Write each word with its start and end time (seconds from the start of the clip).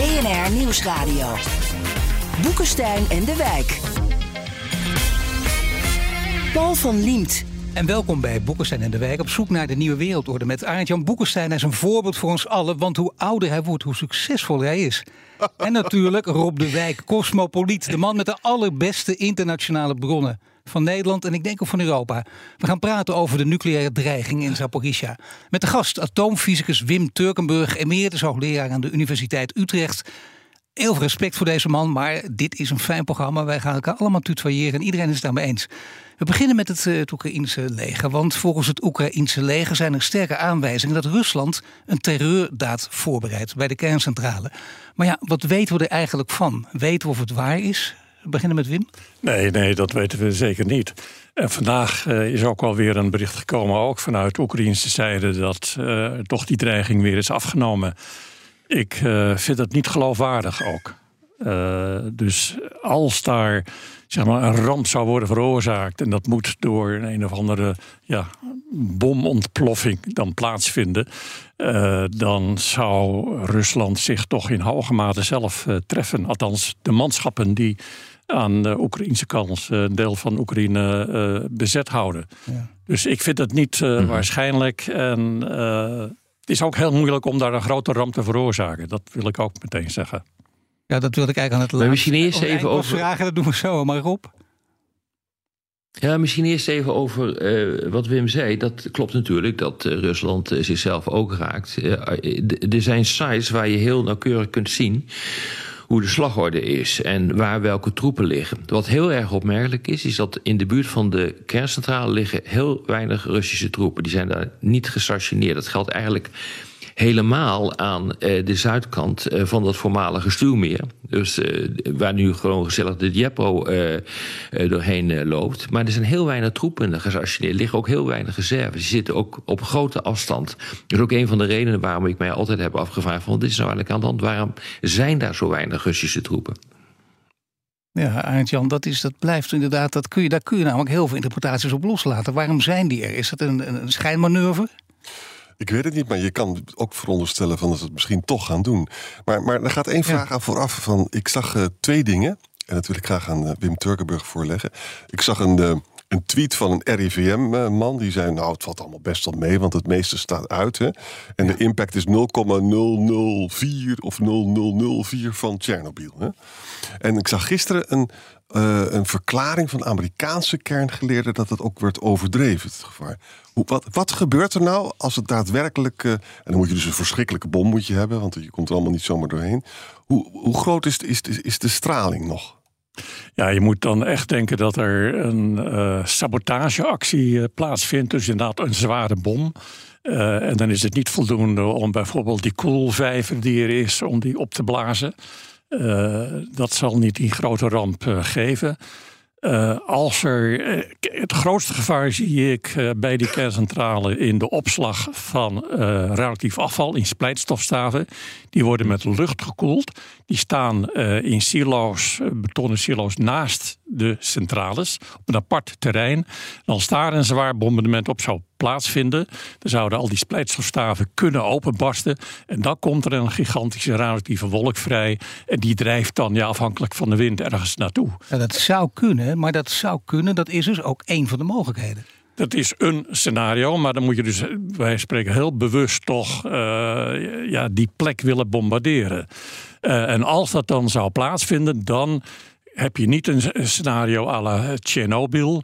BNR 0.00 0.50
Nieuwsradio. 0.56 1.34
Boekenstein 2.42 3.04
en 3.10 3.24
de 3.24 3.36
Wijk. 3.36 3.80
Paul 6.52 6.74
van 6.74 7.02
Liemt. 7.02 7.44
En 7.74 7.86
welkom 7.86 8.20
bij 8.20 8.42
Boekenstein 8.42 8.82
en 8.82 8.90
de 8.90 8.98
Wijk 8.98 9.20
op 9.20 9.28
zoek 9.28 9.48
naar 9.48 9.66
de 9.66 9.76
nieuwe 9.76 9.96
wereldorde 9.96 10.44
met 10.44 10.64
Arend-Jan 10.64 11.04
Boekenstein. 11.04 11.52
Is 11.52 11.62
een 11.62 11.72
voorbeeld 11.72 12.16
voor 12.16 12.30
ons 12.30 12.48
allen, 12.48 12.78
want 12.78 12.96
hoe 12.96 13.12
ouder 13.16 13.48
hij 13.48 13.62
wordt, 13.62 13.82
hoe 13.82 13.94
succesvoller 13.94 14.66
hij 14.66 14.80
is. 14.80 15.04
En 15.56 15.72
natuurlijk 15.72 16.26
Rob 16.26 16.58
de 16.58 16.70
Wijk, 16.70 17.04
cosmopoliet, 17.04 17.90
de 17.90 17.96
man 17.96 18.16
met 18.16 18.26
de 18.26 18.38
allerbeste 18.40 19.16
internationale 19.16 19.94
bronnen 19.94 20.40
van 20.64 20.82
Nederland 20.82 21.24
en 21.24 21.34
ik 21.34 21.44
denk 21.44 21.62
ook 21.62 21.68
van 21.68 21.80
Europa. 21.80 22.24
We 22.58 22.66
gaan 22.66 22.78
praten 22.78 23.16
over 23.16 23.38
de 23.38 23.46
nucleaire 23.46 23.92
dreiging 23.92 24.42
in 24.42 24.56
Zaporizhia. 24.56 25.18
Met 25.50 25.60
de 25.60 25.66
gast 25.66 26.00
atoomfysicus 26.00 26.80
Wim 26.80 27.12
Turkenburg, 27.12 27.76
emeritus 27.76 28.20
hoogleraar 28.20 28.70
aan 28.70 28.80
de 28.80 28.90
Universiteit 28.90 29.56
Utrecht. 29.56 30.10
Heel 30.74 30.92
veel 30.92 31.02
respect 31.02 31.36
voor 31.36 31.46
deze 31.46 31.68
man, 31.68 31.92
maar 31.92 32.22
dit 32.32 32.58
is 32.58 32.70
een 32.70 32.78
fijn 32.78 33.04
programma. 33.04 33.44
Wij 33.44 33.60
gaan 33.60 33.74
elkaar 33.74 33.94
allemaal 33.94 34.20
tutoyeren 34.20 34.80
en 34.80 34.84
iedereen 34.84 35.08
is 35.08 35.14
het 35.14 35.22
daarmee 35.22 35.44
eens. 35.44 35.68
We 36.20 36.26
beginnen 36.26 36.56
met 36.56 36.68
het, 36.68 36.86
eh, 36.86 36.96
het 36.96 37.12
Oekraïnse 37.12 37.70
leger. 37.70 38.10
Want 38.10 38.34
volgens 38.34 38.66
het 38.66 38.84
Oekraïnse 38.84 39.42
leger 39.42 39.76
zijn 39.76 39.94
er 39.94 40.02
sterke 40.02 40.36
aanwijzingen 40.36 40.94
dat 40.94 41.04
Rusland 41.04 41.62
een 41.86 41.98
terreurdaad 41.98 42.88
voorbereidt 42.90 43.56
bij 43.56 43.68
de 43.68 43.74
kerncentrale. 43.74 44.50
Maar 44.94 45.06
ja, 45.06 45.16
wat 45.20 45.42
weten 45.42 45.76
we 45.76 45.84
er 45.84 45.90
eigenlijk 45.90 46.30
van? 46.30 46.66
Weten 46.72 47.08
we 47.08 47.14
of 47.14 47.20
het 47.20 47.30
waar 47.30 47.58
is? 47.58 47.96
Beginnen 48.22 48.56
met 48.56 48.68
Wim. 48.68 48.86
Nee, 49.20 49.50
nee, 49.50 49.74
dat 49.74 49.92
weten 49.92 50.18
we 50.18 50.32
zeker 50.32 50.66
niet. 50.66 50.92
En 51.34 51.50
vandaag 51.50 52.06
eh, 52.06 52.32
is 52.32 52.44
ook 52.44 52.62
alweer 52.62 52.96
een 52.96 53.10
bericht 53.10 53.36
gekomen, 53.36 53.76
ook 53.76 53.98
vanuit 53.98 54.38
Oekraïnse 54.38 54.88
zijde, 54.88 55.38
dat 55.38 55.76
eh, 55.78 56.12
toch 56.12 56.44
die 56.44 56.56
dreiging 56.56 57.02
weer 57.02 57.16
is 57.16 57.30
afgenomen. 57.30 57.94
Ik 58.66 59.00
eh, 59.04 59.36
vind 59.36 59.58
het 59.58 59.72
niet 59.72 59.86
geloofwaardig 59.86 60.62
ook. 60.62 60.98
Dus 62.12 62.56
als 62.82 63.22
daar 63.22 63.64
zeg 64.06 64.24
maar, 64.24 64.42
een 64.42 64.64
ramp 64.64 64.86
zou 64.86 65.06
worden 65.06 65.28
veroorzaakt 65.28 66.00
en 66.00 66.10
dat 66.10 66.26
moet 66.26 66.56
door 66.58 66.90
een, 66.90 67.02
een 67.02 67.24
of 67.24 67.32
andere 67.32 67.74
ja, 68.02 68.26
bomontploffing 68.72 70.14
dan 70.14 70.34
plaatsvinden, 70.34 71.08
dan 72.16 72.58
zou 72.58 73.36
Rusland 73.44 73.98
zich 73.98 74.24
toch 74.24 74.50
in 74.50 74.60
hoge 74.60 74.92
mate 74.92 75.22
zelf 75.22 75.66
treffen. 75.86 76.26
Althans, 76.26 76.76
de 76.82 76.92
manschappen 76.92 77.54
die 77.54 77.76
aan 78.32 78.62
de 78.62 78.78
Oekraïnse 78.80 79.26
kant 79.26 79.68
eh, 79.70 79.80
een 79.80 79.94
deel 79.94 80.14
van 80.14 80.38
Oekraïne 80.38 81.06
eh, 81.40 81.46
bezet 81.50 81.88
houden. 81.88 82.26
Dus 82.86 83.06
ik 83.06 83.20
vind 83.20 83.38
het 83.38 83.52
niet 83.52 83.80
eh, 83.82 84.08
waarschijnlijk. 84.08 84.80
En 84.86 85.42
eh, 85.50 86.00
het 86.40 86.50
is 86.50 86.62
ook 86.62 86.76
heel 86.76 86.92
moeilijk 86.92 87.24
om 87.24 87.38
daar 87.38 87.54
een 87.54 87.62
grote 87.62 87.92
ramp 87.92 88.12
te 88.12 88.22
veroorzaken. 88.22 88.88
Dat 88.88 89.02
wil 89.12 89.26
ik 89.28 89.38
ook 89.38 89.52
meteen 89.62 89.90
zeggen. 89.90 90.22
Ja, 90.86 90.98
dat 90.98 91.14
wilde 91.14 91.30
ik 91.30 91.36
eigenlijk 91.36 91.52
aan 91.52 91.60
het 91.60 91.72
laatste. 91.72 91.90
misschien 91.90 92.14
eerst 92.24 92.42
even 92.42 92.70
over- 92.70 92.96
vragen, 92.98 93.24
dat 93.24 93.34
doen 93.34 93.44
we 93.44 93.54
zo. 93.54 93.84
Maar 93.84 93.98
Rob? 93.98 94.24
Ja, 95.92 96.18
misschien 96.18 96.44
eerst 96.44 96.68
even 96.68 96.94
over 96.94 97.36
eh, 97.36 97.90
wat 97.90 98.06
Wim 98.06 98.28
zei. 98.28 98.56
Dat 98.56 98.88
klopt 98.90 99.12
natuurlijk 99.12 99.58
dat 99.58 99.84
eh, 99.84 99.92
Rusland 99.92 100.50
eh, 100.50 100.62
zichzelf 100.62 101.08
ook 101.08 101.34
raakt. 101.34 101.76
Eh, 101.78 102.72
er 102.74 102.82
zijn 102.82 103.04
sites 103.04 103.50
waar 103.50 103.68
je 103.68 103.76
heel 103.76 104.02
nauwkeurig 104.02 104.50
kunt 104.50 104.70
zien 104.70 105.08
hoe 105.90 106.00
de 106.00 106.08
slagorde 106.08 106.60
is 106.60 107.02
en 107.02 107.36
waar 107.36 107.60
welke 107.60 107.92
troepen 107.92 108.24
liggen. 108.24 108.58
Wat 108.66 108.86
heel 108.86 109.12
erg 109.12 109.32
opmerkelijk 109.32 109.88
is, 109.88 110.04
is 110.04 110.16
dat 110.16 110.40
in 110.42 110.56
de 110.56 110.66
buurt 110.66 110.86
van 110.86 111.10
de 111.10 111.34
kerncentrale 111.46 112.12
liggen 112.12 112.40
heel 112.44 112.82
weinig 112.86 113.24
Russische 113.24 113.70
troepen. 113.70 114.02
Die 114.02 114.12
zijn 114.12 114.28
daar 114.28 114.50
niet 114.58 114.88
gestationeerd. 114.88 115.54
Dat 115.54 115.68
geldt 115.68 115.90
eigenlijk 115.90 116.30
helemaal 117.00 117.78
aan 117.78 118.12
eh, 118.12 118.44
de 118.44 118.54
zuidkant 118.54 119.26
eh, 119.26 119.44
van 119.44 119.64
dat 119.64 119.76
voormalige 119.76 120.30
stuwmeer. 120.30 120.80
Dus 121.08 121.38
eh, 121.38 121.68
waar 121.96 122.14
nu 122.14 122.32
gewoon 122.32 122.64
gezellig 122.64 122.96
de 122.96 124.02
eh, 124.50 124.68
doorheen 124.68 125.28
loopt. 125.28 125.70
Maar 125.70 125.84
er 125.84 125.92
zijn 125.92 126.04
heel 126.04 126.26
weinig 126.26 126.52
troepen 126.52 127.00
gestationeerd. 127.00 127.52
Er 127.52 127.60
liggen 127.60 127.78
ook 127.78 127.86
heel 127.86 128.06
weinig 128.06 128.36
reserves. 128.36 128.80
Die 128.80 128.90
zitten 128.90 129.14
ook 129.14 129.40
op 129.44 129.62
grote 129.62 130.02
afstand. 130.02 130.56
Dat 130.86 130.98
is 130.98 130.98
ook 130.98 131.12
een 131.12 131.28
van 131.28 131.38
de 131.38 131.44
redenen 131.44 131.80
waarom 131.80 132.06
ik 132.06 132.18
mij 132.18 132.32
altijd 132.32 132.58
heb 132.58 132.76
afgevraagd... 132.76 133.22
van 133.22 133.32
wat 133.32 133.42
is 133.42 133.56
nou 133.56 133.70
eigenlijk 133.70 133.90
aan 133.90 134.00
de 134.00 134.06
hand? 134.06 134.20
Waarom 134.20 134.52
zijn 134.80 135.18
daar 135.18 135.34
zo 135.34 135.48
weinig 135.48 135.84
Russische 135.84 136.20
troepen? 136.20 136.54
Ja, 137.92 138.22
Arend-Jan, 138.22 138.68
dat, 138.68 138.86
is, 138.86 139.00
dat 139.00 139.12
blijft 139.18 139.52
inderdaad, 139.52 139.92
dat 139.92 140.08
kun 140.08 140.22
je, 140.22 140.28
daar 140.28 140.42
kun 140.42 140.58
je 140.58 140.64
namelijk 140.64 140.90
heel 140.90 141.06
veel 141.06 141.16
interpretaties 141.16 141.72
op 141.72 141.84
loslaten. 141.84 142.32
Waarom 142.32 142.60
zijn 142.60 142.88
die 142.88 143.04
er? 143.04 143.14
Is 143.14 143.30
dat 143.30 143.40
een, 143.40 143.68
een 143.68 143.92
schijnmanoeuvre? 143.92 144.68
Ik 145.60 145.70
weet 145.70 145.84
het 145.84 145.94
niet, 145.94 146.08
maar 146.08 146.18
je 146.18 146.30
kan 146.30 146.64
ook 146.74 146.94
veronderstellen 146.94 147.58
van 147.58 147.68
dat 147.68 147.78
ze 147.78 147.84
het 147.84 147.92
misschien 147.92 148.24
toch 148.24 148.46
gaan 148.46 148.62
doen. 148.62 148.88
Maar, 149.24 149.42
maar 149.42 149.62
er 149.62 149.70
gaat 149.70 149.86
één 149.86 150.04
vraag 150.04 150.32
aan 150.32 150.40
vooraf. 150.40 150.72
Van, 150.72 151.06
ik 151.10 151.28
zag 151.28 151.54
eh, 151.54 151.64
twee 151.80 152.04
dingen. 152.04 152.38
En 152.66 152.74
dat 152.74 152.86
wil 152.86 152.96
ik 152.96 153.04
graag 153.04 153.30
aan 153.30 153.46
eh, 153.46 153.52
Wim 153.58 153.76
Turkenburg 153.76 154.26
voorleggen. 154.26 154.70
Ik 155.06 155.20
zag 155.20 155.38
een, 155.38 155.82
een 156.10 156.24
tweet 156.24 156.54
van 156.54 156.70
een 156.70 156.94
RIVM-man. 156.94 157.98
Die 157.98 158.10
zei, 158.10 158.32
nou, 158.32 158.52
het 158.52 158.62
valt 158.62 158.80
allemaal 158.80 159.00
best 159.00 159.24
wel 159.24 159.34
mee, 159.34 159.60
want 159.60 159.72
het 159.72 159.86
meeste 159.86 160.18
staat 160.18 160.48
uit. 160.48 160.78
Hè? 160.78 160.88
En 161.34 161.46
de 161.46 161.56
impact 161.56 161.94
is 161.94 162.04
0,004 162.04 163.98
of 164.00 164.18
0004 164.18 165.34
van 165.34 165.56
Tsjernobyl. 165.56 166.14
Hè? 166.18 166.28
En 166.98 167.16
ik 167.16 167.28
zag 167.28 167.46
gisteren 167.46 167.84
een, 167.92 168.10
eh, 168.46 168.84
een 168.88 169.06
verklaring 169.06 169.70
van 169.70 169.84
Amerikaanse 169.84 170.56
kerngeleerden... 170.56 171.34
dat 171.34 171.48
het 171.48 171.60
ook 171.60 171.80
werd 171.80 172.00
overdreven, 172.00 172.70
het 172.70 172.82
gevaar. 172.84 173.18
Hoe, 173.52 173.64
wat, 173.66 173.86
wat 173.90 174.12
gebeurt 174.12 174.54
er 174.54 174.62
nou 174.62 174.92
als 174.96 175.16
het 175.16 175.26
daadwerkelijk... 175.26 176.04
eh, 176.04 176.12
en 176.12 176.20
dan 176.44 176.56
moet 176.56 176.68
je 176.68 176.74
dus 176.74 176.84
een 176.84 176.92
verschrikkelijke 176.92 177.48
bom 177.48 177.68
moet 177.68 177.86
je 177.86 177.94
hebben... 177.94 178.20
want 178.20 178.34
je 178.34 178.50
komt 178.50 178.68
er 178.68 178.74
allemaal 178.74 178.92
niet 178.92 179.02
zomaar 179.02 179.28
doorheen. 179.28 179.64
Hoe, 180.06 180.30
hoe 180.32 180.58
groot 180.58 180.86
is, 180.86 180.98
is, 180.98 181.20
is 181.20 181.58
de 181.58 181.68
straling 181.68 182.26
nog? 182.26 182.59
Ja, 183.34 183.48
je 183.48 183.60
moet 183.60 183.80
dan 183.80 184.04
echt 184.04 184.28
denken 184.28 184.56
dat 184.56 184.76
er 184.76 185.14
een 185.14 185.58
eh, 185.58 186.04
sabotageactie 186.04 187.40
eh, 187.40 187.44
plaatsvindt. 187.54 188.10
Dus 188.10 188.28
inderdaad 188.28 188.60
een 188.66 188.74
zware 188.74 189.16
bom. 189.16 189.52
Eh, 190.02 190.48
en 190.48 190.56
dan 190.56 190.70
is 190.70 190.82
het 190.82 190.94
niet 190.94 191.08
voldoende 191.08 191.62
om 191.62 191.90
bijvoorbeeld 191.92 192.42
die 192.42 192.54
koelvijver 192.54 193.40
die 193.40 193.62
er 193.62 193.70
is, 193.70 194.02
om 194.02 194.20
die 194.20 194.38
op 194.38 194.54
te 194.54 194.62
blazen. 194.62 195.14
Dat 196.52 196.72
zal 196.72 196.98
niet 196.98 197.16
die 197.16 197.32
grote 197.32 197.68
ramp 197.68 198.04
geven. 198.20 198.76
Eh, 199.40 199.78
als 199.86 200.24
er, 200.24 200.60
eh, 200.60 200.90
het 201.20 201.32
grootste 201.32 201.74
gevaar 201.74 202.12
zie 202.12 202.52
ik 202.52 202.72
eh, 202.76 202.90
bij 202.96 203.16
die 203.16 203.30
kerncentrale 203.30 204.18
in 204.18 204.38
de 204.38 204.50
opslag 204.50 205.08
van 205.10 205.64
radioactief 205.70 206.58
afval 206.58 206.96
in 206.96 207.06
splijtstofstaven. 207.06 208.06
Die 208.50 208.64
worden 208.64 208.86
met 208.86 209.04
lucht 209.04 209.42
gekoeld. 209.42 210.00
Die 210.26 210.36
staan 210.36 210.90
in 211.22 211.40
silo's, 211.40 212.20
betonnen 212.32 212.78
silo's 212.78 213.16
naast 213.16 213.78
de 213.84 214.16
centrales 214.18 214.98
op 215.14 215.28
een 215.28 215.34
apart 215.34 215.80
terrein. 215.80 216.18
En 216.64 216.74
als 216.74 216.86
daar 216.86 217.12
een 217.12 217.24
zwaar 217.24 217.56
bombardement 217.56 218.08
op 218.08 218.20
zou 218.20 218.40
plaatsvinden, 218.60 219.26
dan 219.58 219.70
zouden 219.70 219.98
al 219.98 220.08
die 220.08 220.18
splijtstofstaven 220.18 221.10
kunnen 221.14 221.44
openbarsten. 221.44 222.18
En 222.46 222.62
dan 222.62 222.78
komt 222.78 223.04
er 223.04 223.12
een 223.12 223.30
gigantische 223.30 223.96
radioactieve 223.96 224.48
wolk 224.48 224.76
vrij. 224.76 225.18
En 225.46 225.58
die 225.58 225.74
drijft 225.74 226.14
dan, 226.14 226.34
ja, 226.34 226.46
afhankelijk 226.46 226.94
van 226.94 227.10
de 227.10 227.16
wind, 227.16 227.40
ergens 227.40 227.76
naartoe. 227.76 228.08
Ja, 228.28 228.38
dat 228.38 228.54
zou 228.54 228.88
kunnen, 228.94 229.38
maar 229.38 229.52
dat 229.52 229.70
zou 229.70 230.00
kunnen, 230.04 230.34
dat 230.34 230.48
is 230.48 230.64
dus 230.64 230.82
ook 230.82 231.02
één 231.04 231.26
van 231.26 231.38
de 231.38 231.44
mogelijkheden. 231.44 232.04
Dat 232.34 232.54
is 232.54 232.74
een 232.78 233.06
scenario, 233.10 233.76
maar 233.76 233.92
dan 233.92 234.02
moet 234.02 234.16
je 234.16 234.22
dus, 234.22 234.42
wij 234.76 234.96
spreken 234.96 235.32
heel 235.32 235.56
bewust 235.56 236.06
toch, 236.06 236.44
eh, 236.44 236.50
ja, 237.50 237.68
die 237.72 237.88
plek 237.96 238.20
willen 238.20 238.50
bombarderen. 238.50 239.26
Eh, 239.80 240.12
en 240.12 240.22
als 240.22 240.50
dat 240.50 240.66
dan 240.66 240.88
zou 240.88 241.10
plaatsvinden, 241.10 241.84
dan 241.84 242.22
heb 242.64 242.96
je 242.96 243.08
niet 243.08 243.28
een 243.28 243.42
scenario 243.66 244.28
à 244.28 244.42
la 244.42 244.74
Tsjernobyl. 244.76 245.62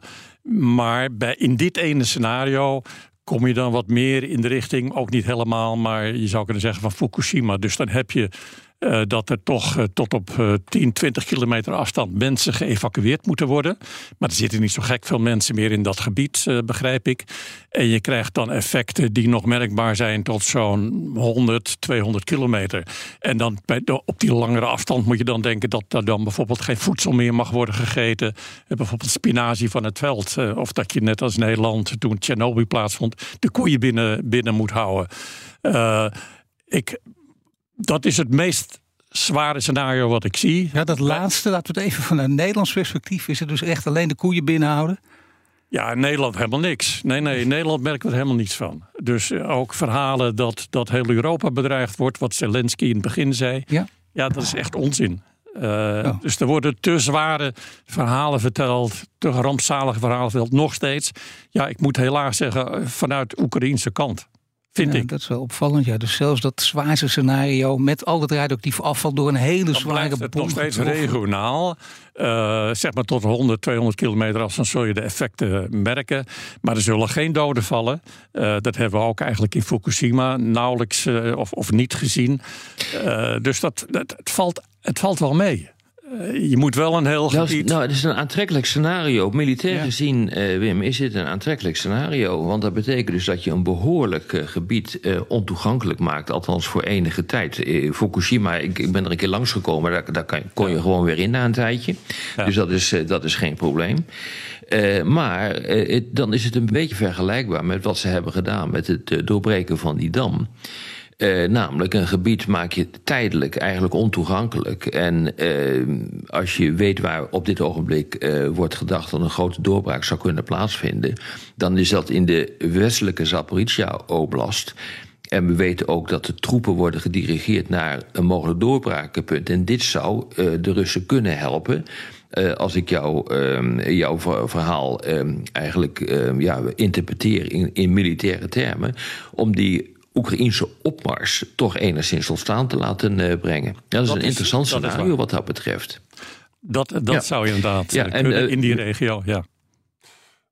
Maar 0.49 1.15
bij, 1.15 1.35
in 1.35 1.55
dit 1.55 1.77
ene 1.77 2.03
scenario 2.03 2.81
kom 3.23 3.47
je 3.47 3.53
dan 3.53 3.71
wat 3.71 3.87
meer 3.87 4.23
in 4.23 4.41
de 4.41 4.47
richting, 4.47 4.93
ook 4.93 5.09
niet 5.09 5.25
helemaal, 5.25 5.77
maar 5.77 6.15
je 6.15 6.27
zou 6.27 6.43
kunnen 6.43 6.61
zeggen 6.61 6.81
van 6.81 6.91
Fukushima. 6.91 7.57
Dus 7.57 7.75
dan 7.75 7.89
heb 7.89 8.11
je 8.11 8.29
eh, 8.79 9.01
dat 9.07 9.29
er 9.29 9.43
toch 9.43 9.77
eh, 9.77 9.83
tot 9.93 10.13
op 10.13 10.29
eh, 10.37 10.53
10, 10.65 10.93
20 10.93 11.25
kilometer 11.25 11.73
afstand 11.73 12.13
mensen 12.13 12.53
geëvacueerd 12.53 13.25
moeten 13.25 13.47
worden. 13.47 13.77
Maar 14.17 14.29
er 14.29 14.35
zitten 14.35 14.61
niet 14.61 14.71
zo 14.71 14.81
gek 14.81 15.05
veel 15.05 15.19
mensen 15.19 15.55
meer 15.55 15.71
in 15.71 15.81
dat 15.81 15.99
gebied, 15.99 16.43
eh, 16.47 16.57
begrijp 16.65 17.07
ik. 17.07 17.23
En 17.69 17.85
je 17.85 18.01
krijgt 18.01 18.33
dan 18.33 18.51
effecten 18.51 19.13
die 19.13 19.29
nog 19.29 19.45
merkbaar 19.45 19.95
zijn 19.95 20.23
tot 20.23 20.43
zo'n 20.43 21.11
100, 21.15 21.81
200 21.81 22.23
kilometer. 22.23 22.87
En 23.19 23.37
dan 23.37 23.57
bij 23.65 23.81
op 24.05 24.19
die 24.19 24.33
langere 24.33 24.65
afstand 24.65 25.05
moet 25.05 25.17
je 25.17 25.23
dan 25.23 25.41
denken 25.41 25.69
dat 25.69 25.83
er 25.89 26.05
dan 26.05 26.23
bijvoorbeeld 26.23 26.61
geen 26.61 26.77
voedsel 26.77 27.11
meer 27.11 27.33
mag 27.33 27.49
worden 27.49 27.75
gegeten. 27.75 28.33
Bijvoorbeeld 28.67 29.11
spinazie 29.11 29.69
van 29.69 29.83
het 29.83 29.99
veld. 29.99 30.37
Of 30.55 30.71
dat 30.71 30.93
je 30.93 31.01
net 31.01 31.21
als 31.21 31.37
Nederland 31.37 31.99
toen 31.99 32.17
Tsjernobyl 32.17 32.67
plaatsvond, 32.67 33.21
de 33.39 33.51
koeien 33.51 33.79
binnen, 33.79 34.29
binnen 34.29 34.53
moet 34.53 34.71
houden. 34.71 35.07
Ik, 36.67 36.99
dat 37.77 38.05
is 38.05 38.17
het 38.17 38.29
meest 38.29 38.79
zware 39.09 39.59
scenario 39.59 40.09
wat 40.09 40.23
ik 40.23 40.37
zie. 40.37 40.69
Ja, 40.73 40.83
dat 40.83 40.99
laatste, 40.99 41.49
laten 41.49 41.73
we 41.73 41.79
het 41.79 41.89
even 41.89 42.03
vanuit 42.03 42.29
Nederlands 42.29 42.73
perspectief. 42.73 43.27
Is 43.27 43.39
het 43.39 43.49
dus 43.49 43.61
echt 43.61 43.87
alleen 43.87 44.07
de 44.07 44.15
koeien 44.15 44.45
binnenhouden? 44.45 44.99
Ja, 45.69 45.91
in 45.91 45.99
Nederland 45.99 46.35
helemaal 46.35 46.59
niks. 46.59 47.01
Nee, 47.03 47.21
nee, 47.21 47.39
in 47.41 47.47
Nederland 47.47 47.81
merken 47.81 48.01
we 48.01 48.07
er 48.07 48.19
helemaal 48.21 48.39
niets 48.39 48.55
van. 48.55 48.83
Dus 49.03 49.31
eh, 49.31 49.49
ook 49.49 49.73
verhalen 49.73 50.35
dat, 50.35 50.67
dat 50.69 50.89
heel 50.89 51.09
Europa 51.09 51.51
bedreigd 51.51 51.97
wordt, 51.97 52.17
wat 52.17 52.33
Zelensky 52.33 52.85
in 52.85 52.93
het 52.93 53.01
begin 53.01 53.33
zei. 53.33 53.63
Ja. 53.65 53.87
Ja, 54.11 54.29
dat 54.29 54.43
is 54.43 54.53
echt 54.53 54.75
onzin. 54.75 55.21
Eh, 55.53 56.19
Dus 56.21 56.39
er 56.39 56.47
worden 56.47 56.79
te 56.79 56.99
zware 56.99 57.53
verhalen 57.85 58.39
verteld, 58.39 59.01
te 59.17 59.29
rampzalige 59.29 59.99
verhalen 59.99 60.31
verteld, 60.31 60.51
nog 60.51 60.73
steeds. 60.73 61.11
Ja, 61.49 61.67
ik 61.67 61.79
moet 61.79 61.97
helaas 61.97 62.37
zeggen, 62.37 62.73
eh, 62.73 62.85
vanuit 62.85 63.39
Oekraïnse 63.39 63.91
kant. 63.91 64.27
Vind 64.77 64.93
Ja, 64.93 64.99
ik. 64.99 65.07
Dat 65.07 65.19
is 65.19 65.27
wel 65.27 65.41
opvallend. 65.41 65.85
Ja. 65.85 65.97
Dus 65.97 66.15
zelfs 66.15 66.41
dat 66.41 66.61
zwaarste 66.61 67.07
scenario 67.07 67.77
met 67.77 68.05
al 68.05 68.21
het 68.21 68.31
radioactief 68.31 68.81
afval 68.81 69.13
door 69.13 69.27
een 69.27 69.35
hele 69.35 69.63
Dan 69.63 69.75
zware 69.75 70.15
het 70.19 70.33
nog 70.33 70.49
steeds 70.49 70.77
regionaal. 70.77 71.77
Eh, 72.13 72.69
zeg 72.73 72.93
maar 72.93 73.03
tot 73.03 73.23
100, 73.23 73.61
200 73.61 73.97
kilometer 73.97 74.41
afstand 74.41 74.67
zul 74.67 74.85
je 74.85 74.93
de 74.93 75.01
effecten 75.01 75.81
merken. 75.81 76.25
Maar 76.61 76.75
er 76.75 76.81
zullen 76.81 77.09
geen 77.09 77.31
doden 77.31 77.63
vallen. 77.63 78.01
Eh, 78.31 78.55
dat 78.59 78.75
hebben 78.75 78.99
we 78.99 79.05
ook 79.05 79.19
eigenlijk 79.19 79.55
in 79.55 79.63
Fukushima 79.63 80.37
nauwelijks 80.37 81.05
eh, 81.05 81.37
of, 81.37 81.51
of 81.51 81.71
niet 81.71 81.93
gezien. 81.93 82.41
Dus 83.41 83.59
dat, 83.59 83.85
dat, 83.89 84.13
het, 84.17 84.29
valt, 84.29 84.61
het 84.81 84.99
valt 84.99 85.19
wel 85.19 85.33
mee. 85.33 85.69
Eh, 86.11 86.49
je 86.49 86.57
moet 86.57 86.75
wel 86.75 86.97
een 86.97 87.05
heel 87.05 87.29
gebied... 87.29 87.65
nou, 87.67 87.81
het 87.81 87.91
is 87.91 88.03
een 88.03 88.13
aantrekkelijk 88.13 88.65
scenario. 88.65 89.29
Militair 89.29 89.75
Ja. 89.75 89.83
gezien, 89.83 90.29
eh, 90.29 90.57
Wim, 90.57 90.81
is 90.81 90.97
dit 90.97 91.15
een 91.15 91.25
aantrekkelijk 91.25 91.75
scenario. 91.77 92.45
Want 92.45 92.61
dat 92.61 92.73
betekent 92.73 93.07
dus 93.15 93.25
dat 93.25 93.43
je 93.43 93.51
een 93.51 93.63
behoorlijk 93.63 94.33
eh, 94.33 94.41
gebied 94.47 94.99
ontoegankelijk 95.27 95.99
maakt. 95.99 96.31
Althans 96.31 96.67
voor 96.67 96.81
enige 96.83 97.25
tijd. 97.25 97.55
Fukushima, 97.93 98.55
ik, 98.55 98.79
ik 98.79 98.91
ben 98.91 99.05
er 99.05 99.11
een 99.11 99.17
keer 99.17 99.27
langsgekomen. 99.27 99.91
Daar, 99.91 100.11
daar 100.11 100.25
kan, 100.25 100.41
kon 100.53 100.69
je 100.69 100.81
gewoon 100.81 101.03
weer 101.03 101.19
in 101.19 101.29
na 101.29 101.45
een 101.45 101.51
tijdje. 101.51 101.95
Dus 102.45 102.55
dat 102.55 102.71
is, 102.71 102.93
dat 103.05 103.23
is 103.23 103.35
geen 103.35 103.55
probleem. 103.55 104.05
Maar 105.03 105.55
het- 105.55 106.15
dan 106.15 106.33
is 106.33 106.43
het 106.43 106.55
een 106.55 106.65
beetje 106.65 106.95
vergelijkbaar 106.95 107.65
met 107.65 107.83
wat 107.83 107.97
ze 107.97 108.07
hebben 108.07 108.31
gedaan... 108.33 108.69
met 108.71 108.87
het 108.87 109.21
doorbreken 109.25 109.77
van 109.77 109.97
die 109.97 110.09
dam. 110.09 110.47
Eh, 111.17 111.49
namelijk 111.49 111.93
een 111.93 112.07
gebied 112.07 112.47
maak 112.47 112.71
je 112.71 112.87
tijdelijk 113.03 113.55
eigenlijk 113.55 113.93
ontoegankelijk. 113.93 114.85
En 114.85 115.37
eh, 115.37 115.81
als 116.27 116.57
je 116.57 116.73
weet 116.73 116.99
waar 116.99 117.27
op 117.29 117.45
dit 117.45 117.61
ogenblik 117.61 118.15
eh, 118.15 118.47
wordt 118.47 118.75
gedacht 118.75 119.11
dat 119.11 119.21
een 119.21 119.29
grote 119.29 119.61
doorbraak 119.61 120.03
zou 120.03 120.19
kunnen 120.19 120.43
plaatsvinden, 120.43 121.13
dan 121.55 121.77
is 121.77 121.89
dat 121.89 122.09
in 122.09 122.25
de 122.25 122.55
westelijke 122.59 123.25
Zaporizhia-oblast. 123.25 124.73
En 125.29 125.47
we 125.47 125.55
weten 125.55 125.87
ook 125.87 126.09
dat 126.09 126.25
de 126.25 126.35
troepen 126.35 126.73
worden 126.73 127.01
gedirigeerd 127.01 127.69
naar 127.69 128.01
een 128.11 128.25
mogelijk 128.25 128.59
doorbrakenpunt. 128.59 129.49
En 129.49 129.65
dit 129.65 129.83
zou 129.83 130.25
de 130.35 130.71
Russen 130.73 131.05
kunnen 131.05 131.37
helpen. 131.37 131.85
Als 132.57 132.75
ik 132.75 132.89
jou, 132.89 133.33
ehm, 133.33 133.89
jouw 133.89 134.19
ver- 134.19 134.49
verhaal 134.49 134.99
ehm, 134.99 135.35
eigenlijk 135.51 135.99
ehm, 135.99 136.41
ja, 136.41 136.61
interpreteer 136.75 137.51
in, 137.51 137.69
in 137.73 137.93
militaire 137.93 138.47
termen, 138.47 138.95
om 139.31 139.55
die 139.55 139.95
Oekraïnse 140.17 140.67
opmars 140.81 141.45
toch 141.55 141.77
enigszins 141.77 142.25
tot 142.25 142.39
staan 142.39 142.67
te 142.67 142.77
laten 142.77 143.19
eh, 143.19 143.39
brengen. 143.39 143.75
Dat 143.87 144.01
is 144.01 144.07
Dat 144.07 144.15
een 144.15 144.21
is- 144.21 144.27
interessant 144.27 144.69
dat 144.69 144.79
is 144.83 144.87
scenario 144.87 145.07
waar. 145.07 145.17
wat 145.17 145.29
dat 145.29 145.45
betreft. 145.45 146.01
Dat, 146.59 146.89
dat 146.89 147.13
Ja. 147.13 147.19
zou 147.19 147.47
je 147.47 147.53
inderdaad 147.55 147.91
Ja, 147.93 148.05
eh, 148.05 148.13
en, 148.13 148.21
kunnen 148.21 148.45
eh, 148.45 148.51
in 148.51 148.59
die 148.59 148.75
regio. 148.75 149.21
Ja. 149.25 149.45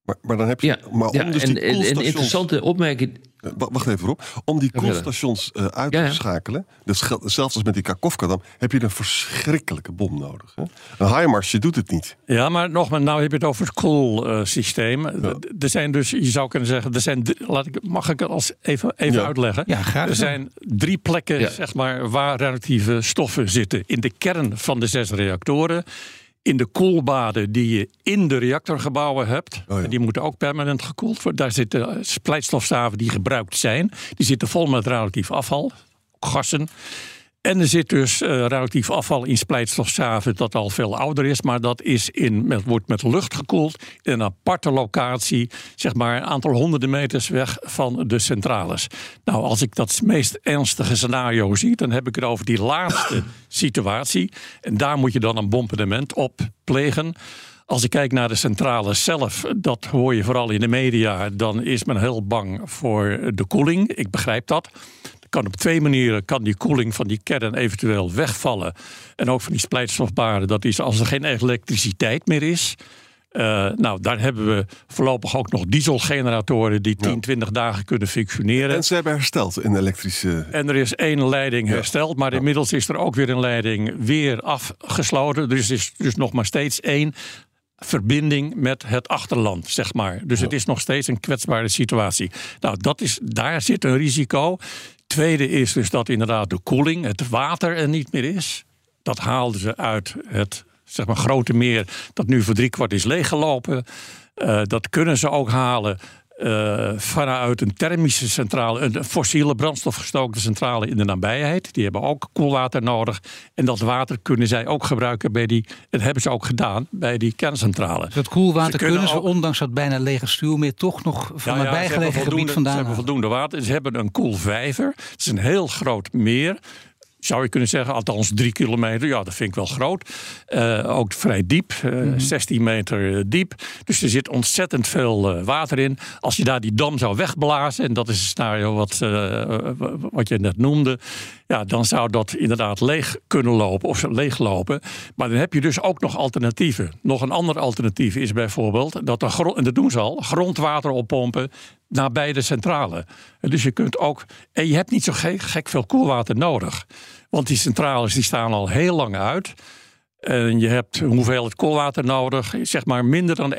Maar, 0.04 0.16
maar 0.22 0.38
dan 0.38 0.48
heb 0.48 0.62
je. 0.62 0.68
Ja, 0.68 0.78
maar 0.92 1.08
om 1.10 1.32
dus 1.32 1.44
en, 1.44 1.54
die 1.54 1.64
en- 1.64 1.82
en 1.82 1.98
een 1.98 2.04
interessante 2.06 2.62
opmerking. 2.62 3.20
Eh, 3.46 3.52
wa- 3.58 3.68
Wacht 3.72 3.88
even 3.88 4.10
op. 4.10 4.24
Om 4.46 4.60
die 4.60 4.72
koelstations 4.72 5.52
eh, 5.52 5.66
uit 5.66 5.94
Ja, 5.94 6.00
te 6.02 6.06
ja. 6.08 6.12
schakelen, 6.14 6.66
dus 6.86 7.00
zelfs 7.24 7.56
als 7.56 7.64
met 7.64 7.74
die 7.74 7.84
Kakovka-dam, 7.84 8.42
heb 8.58 8.72
je 8.72 8.84
een 8.84 8.90
verschrikkelijke 8.90 9.92
bom 9.92 10.20
nodig. 10.20 10.54
Hè? 10.56 10.64
Een 10.98 11.16
HIMARS 11.20 11.52
doet 11.52 11.76
het 11.76 11.92
niet. 11.92 12.16
Ja, 12.26 12.50
maar 12.50 12.70
nogmaals, 12.70 13.04
nou 13.04 13.22
heb 13.22 13.30
je 13.32 13.38
het 13.38 13.46
over 13.46 13.66
het 13.66 13.74
cool-systeem. 13.74 15.06
Er 15.60 15.70
zijn 15.70 15.92
dus, 15.92 16.10
je 16.10 16.26
zou 16.26 16.48
kunnen 16.48 16.68
zeggen, 16.70 16.94
er 16.94 17.02
zijn, 17.02 17.24
drie- 17.24 17.48
laat 17.48 17.66
ik, 17.66 17.84
mag 17.84 18.10
ik 18.10 18.20
het 18.20 18.30
als 18.30 18.52
even, 18.62 18.94
even 18.96 19.20
Ja. 19.20 19.26
uitleggen? 19.26 19.64
Ja, 19.68 19.82
graag 19.82 20.10
Er 20.10 20.16
zijn 20.16 20.52
drie 20.56 20.98
plekken 20.98 21.40
Ja. 21.40 21.50
zeg 21.50 21.74
maar, 21.74 22.10
waar 22.10 22.40
radioactieve 22.40 23.02
stoffen 23.02 23.50
zitten. 23.50 23.84
In 23.86 24.00
de 24.00 24.12
kern 24.18 24.58
van 24.58 24.80
de 24.80 24.88
zes 24.88 25.12
reactoren. 25.12 25.84
In 26.46 26.58
de 26.58 26.66
koelbaden 26.66 27.52
die 27.52 27.78
je 27.78 27.90
in 28.04 28.28
de 28.28 28.38
reactorgebouwen 28.38 29.28
hebt. 29.28 29.64
Oh 29.68 29.82
ja. 29.82 29.88
Die 29.88 30.00
moeten 30.00 30.22
ook 30.22 30.38
permanent 30.38 30.82
gekoeld 30.82 31.22
worden. 31.22 31.36
Daar 31.36 31.52
zitten 31.52 32.06
splijtstofstaven 32.06 32.98
die 32.98 33.10
gebruikt 33.10 33.58
zijn. 33.58 33.92
Die 34.16 34.26
zitten 34.26 34.48
vol 34.48 34.66
met 34.66 34.88
radioactief 34.88 35.32
afval, 35.32 35.72
gassen. 36.20 36.68
En 37.46 37.60
er 37.60 37.68
zit 37.68 37.90
dus 37.90 38.22
eh, 38.22 38.30
radioactief 38.30 38.90
afval 38.90 39.26
in 39.26 39.38
splijtstofstaven 39.38 40.36
dat 40.36 40.56
al 40.56 40.70
veel 40.70 40.98
ouder 40.98 41.26
is. 41.26 41.42
Maar 41.42 41.62
dat 41.62 41.82
is 41.82 42.10
in, 42.10 42.48
met, 42.48 42.64
wordt 42.64 42.88
met 42.88 43.04
lucht 43.04 43.34
gekoeld 43.34 43.84
in 44.02 44.12
een 44.12 44.24
aparte 44.24 44.72
locatie. 44.72 45.50
Zeg 45.76 45.94
maar 45.94 46.18
een 46.18 46.24
aantal 46.24 46.52
honderden 46.52 46.90
meters 46.90 47.28
weg 47.28 47.58
van 47.62 48.04
de 48.08 48.20
centrales. 48.20 48.88
Nou, 49.24 49.44
als 49.44 49.62
ik 49.62 49.76
dat 49.76 50.02
meest 50.04 50.40
ernstige 50.42 50.96
scenario 50.96 51.56
zie, 51.56 51.76
dan 51.76 51.92
heb 51.92 52.08
ik 52.08 52.16
het 52.16 52.24
over 52.24 52.46
die 52.46 52.62
laatste 52.62 53.24
situatie. 53.48 54.32
En 54.62 54.78
daar 54.78 54.98
moet 54.98 55.14
je 55.14 55.20
dan 55.20 55.38
een 55.38 55.50
bombardement 55.50 56.14
op 56.14 56.40
plegen. 56.64 57.16
Als 57.66 57.84
ik 57.84 57.90
kijk 57.90 58.12
naar 58.12 58.28
de 58.28 58.36
centrale 58.36 58.94
zelf, 58.94 59.46
dat 59.58 59.86
hoor 59.86 60.16
je 60.16 60.24
vooral 60.24 60.52
in 60.52 60.60
de 60.60 60.68
media, 60.68 61.30
dan 61.30 61.64
is 61.64 61.84
men 61.84 61.98
heel 61.98 62.28
bang 62.28 62.62
voor 62.64 63.32
de 63.34 63.46
koeling. 63.46 63.92
Ik 63.92 64.10
begrijp 64.10 64.48
dat. 64.48 64.70
Kan 65.30 65.46
op 65.46 65.56
twee 65.56 65.82
manieren 65.82 66.26
kan 66.26 66.44
die 66.44 66.56
koeling 66.56 66.96
van 66.96 67.08
die 67.08 67.20
kern 67.24 67.56
eventueel 67.56 68.12
wegvallen. 68.14 68.74
En 69.16 69.30
ook 69.30 69.42
van 69.42 69.52
die 69.52 69.62
splijtstofbaren. 69.62 70.48
Dat 70.48 70.66
is 70.66 70.80
als 70.80 71.00
er 71.00 71.06
geen 71.06 71.24
elektriciteit 71.24 72.28
meer 72.28 72.44
is. 72.44 72.76
Eh, 73.36 73.70
nou, 73.76 74.02
daar 74.02 74.20
hebben 74.20 74.46
we 74.56 74.66
voorlopig 74.88 75.38
ook 75.38 75.52
nog 75.52 75.66
dieselgeneratoren 75.66 76.82
die 76.82 76.96
10, 76.96 77.20
20 77.20 77.52
dagen 77.52 77.86
kunnen 77.86 78.08
functioneren. 78.08 78.76
En 78.76 78.84
ze 78.84 78.94
hebben 78.94 79.14
hersteld 79.14 79.64
in 79.64 79.76
elektrische. 79.76 80.48
En 80.52 80.70
er 80.70 80.76
is 80.76 80.96
één 80.96 81.30
leiding 81.30 81.68
hersteld, 81.68 82.18
maar 82.18 82.34
inmiddels 82.34 82.74
is 82.74 82.90
er 82.90 82.98
ook 82.98 83.16
weer 83.16 83.30
een 83.30 83.40
leiding 83.40 83.94
weer 84.00 84.42
afgesloten. 84.42 85.50
Dus 85.50 85.70
er 85.70 85.76
is 85.76 85.94
dus 85.98 86.16
nog 86.16 86.34
maar 86.34 86.46
steeds 86.46 86.80
één 86.80 87.14
verbinding 87.76 88.56
met 88.56 88.84
het 88.88 89.08
achterland, 89.08 89.68
zeg 89.68 89.94
maar. 89.94 90.22
Dus 90.26 90.40
het 90.40 90.54
is 90.54 90.66
nog 90.66 90.80
steeds 90.80 91.08
een 91.08 91.20
kwetsbare 91.20 91.70
situatie. 91.70 92.32
Nou, 92.60 92.78
dat 92.78 93.02
is, 93.02 93.20
daar 93.24 93.62
zit 93.62 93.84
een 93.84 93.98
risico. 93.98 94.58
Tweede 95.08 95.50
is 95.50 95.74
dus 95.74 95.90
dat 95.90 96.10
inderdaad 96.10 96.50
de 96.50 96.60
koeling, 96.60 97.06
het 97.06 97.30
water 97.30 97.76
er 97.76 97.90
niet 97.90 98.12
meer 98.12 98.24
is. 98.24 98.64
Dat 99.02 99.20
haalden 99.20 99.60
ze 99.60 99.78
uit 99.78 100.16
het 100.28 100.66
zeg 100.84 101.06
maar, 101.06 101.16
grote 101.16 101.54
meer 101.54 101.88
dat 102.14 102.28
nu 102.28 102.42
voor 102.42 102.54
driekwart 102.54 102.94
is 102.94 103.04
leeggelopen. 103.04 103.86
Eh, 104.34 104.62
dat 104.64 104.90
kunnen 104.90 105.18
ze 105.18 105.30
ook 105.30 105.50
halen 105.50 106.00
eh, 106.36 106.92
vanuit 106.96 107.62
een 107.62 107.74
thermische 107.74 108.30
centrale, 108.30 108.80
een 108.80 109.04
fossiele 109.04 109.56
brandstofgestookte 109.56 110.40
centrale 110.40 110.88
in 110.88 110.98
de 110.98 111.04
nabijheid. 111.04 111.74
Die 111.74 111.84
hebben 111.84 112.02
ook 112.02 112.30
koelwater 112.34 112.82
nodig. 112.82 113.22
En 113.54 113.66
dat 113.66 113.80
water 113.80 114.18
kunnen 114.22 114.48
zij 114.48 114.68
ook 114.68 114.84
gebruiken 114.84 115.32
bij 115.32 115.46
die, 115.46 115.66
en 115.90 116.02
hebben 116.02 116.22
ze 116.22 116.30
ook 116.30 116.46
gedaan 116.46 116.88
bij 116.92 117.18
die 117.18 117.34
kerncentrale. 117.36 118.10
Dat 118.14 118.28
koelwater 118.28 118.72
Ze 118.72 118.78
kunnen, 118.78 118.96
kunnen 118.96 119.14
ze, 119.14 119.22
ook- 119.22 119.34
ondanks 119.34 119.60
dat 119.60 119.74
bijna 119.74 120.00
lege 120.00 120.28
stuurmeer, 120.28 120.74
toch 120.74 121.04
nog 121.04 121.32
van 121.36 121.54
Ja, 121.58 121.60
het 121.60 121.68
ja, 121.70 121.74
ze 121.74 121.78
hebben 121.78 121.80
bijgelegen 121.80 122.22
gebied 122.22 122.52
vandaan 122.52 122.72
Ze 122.72 122.78
hebben 122.78 122.96
voldoende 122.96 123.28
water. 123.28 123.62
Ze 123.62 123.72
hebben 123.72 123.96
een 124.00 124.12
koelvijver. 124.12 124.94
Het 125.12 125.20
is 125.20 125.26
een 125.26 125.38
heel 125.38 125.68
groot 125.68 126.14
meer. 126.14 126.58
Zou 127.26 127.44
je 127.44 127.50
kunnen 127.50 127.70
zeggen, 127.70 127.94
althans 127.94 128.32
drie 128.36 128.52
kilometer. 128.52 129.08
Ja, 129.08 129.24
dat 129.24 129.34
vind 129.36 129.50
ik 129.50 129.56
wel 129.56 129.66
groot. 129.66 130.10
Eh, 130.46 130.98
ook 130.98 131.14
vrij 131.14 131.44
diep, 131.46 131.74
eh, 131.84 131.92
Mhm. 131.92 132.20
16 132.20 132.64
meter 132.64 133.30
diep. 133.30 133.54
Dus 133.84 134.02
er 134.02 134.10
zit 134.10 134.30
ontzettend 134.30 134.88
veel 134.88 135.36
eh, 135.38 135.44
water 135.44 135.80
in. 135.80 135.98
Als 136.20 136.36
je 136.36 136.44
daar 136.44 136.60
die 136.60 136.74
dam 136.74 136.98
zou 136.98 137.16
wegblazen, 137.16 137.86
en 137.86 137.94
dat 137.94 138.10
is 138.10 138.20
het 138.20 138.28
scenario 138.28 138.74
wat, 138.74 139.02
eh, 139.02 139.70
wat 140.12 140.28
je 140.30 140.38
net 140.40 140.58
noemde. 140.58 141.00
Ja, 141.48 141.64
dan 141.64 141.86
zou 141.86 142.10
dat 142.10 142.34
inderdaad 142.34 142.82
leeg 142.82 143.18
kunnen 143.28 143.54
lopen 143.54 143.90
of 143.90 144.04
leeglopen. 144.04 144.82
Maar 145.16 145.30
dan 145.30 145.38
heb 145.38 145.54
je 145.54 145.62
dus 145.62 145.82
ook 145.82 146.02
nog 146.02 146.18
alternatieven. 146.18 146.92
Nog 147.02 147.22
een 147.22 147.32
ander 147.32 147.60
alternatief 147.60 148.16
is 148.16 148.34
bijvoorbeeld 148.34 149.06
dat 149.06 149.20
de 149.20 149.30
grond, 149.30 149.58
en 149.58 149.64
dat 149.64 149.76
doen 149.76 149.92
ze 149.92 150.00
al, 150.00 150.16
grondwater 150.16 150.92
oppompen 150.92 151.52
nabij 151.88 152.34
de 152.34 152.42
centrale. 152.42 153.06
En 153.40 153.50
dus 153.50 153.64
je 153.64 153.72
kunt 153.72 153.98
ook, 153.98 154.26
en 154.52 154.68
je 154.68 154.76
hebt 154.76 154.92
niet 154.92 155.04
zo 155.04 155.14
gek, 155.14 155.42
gek 155.42 155.70
veel 155.70 155.86
koelwater 155.86 156.36
nodig. 156.36 156.86
Want 157.30 157.48
die 157.48 157.58
centrales 157.58 158.14
die 158.14 158.24
staan 158.24 158.54
al 158.54 158.70
heel 158.70 158.96
lang 158.96 159.16
uit. 159.16 159.54
En 160.26 160.60
je 160.60 160.68
hebt 160.68 161.00
hoeveelheid 161.00 161.56
koolwater 161.56 162.06
nodig, 162.06 162.56
zeg 162.62 162.86
maar 162.86 163.06
minder 163.06 163.36
dan 163.36 163.56
1% 163.56 163.58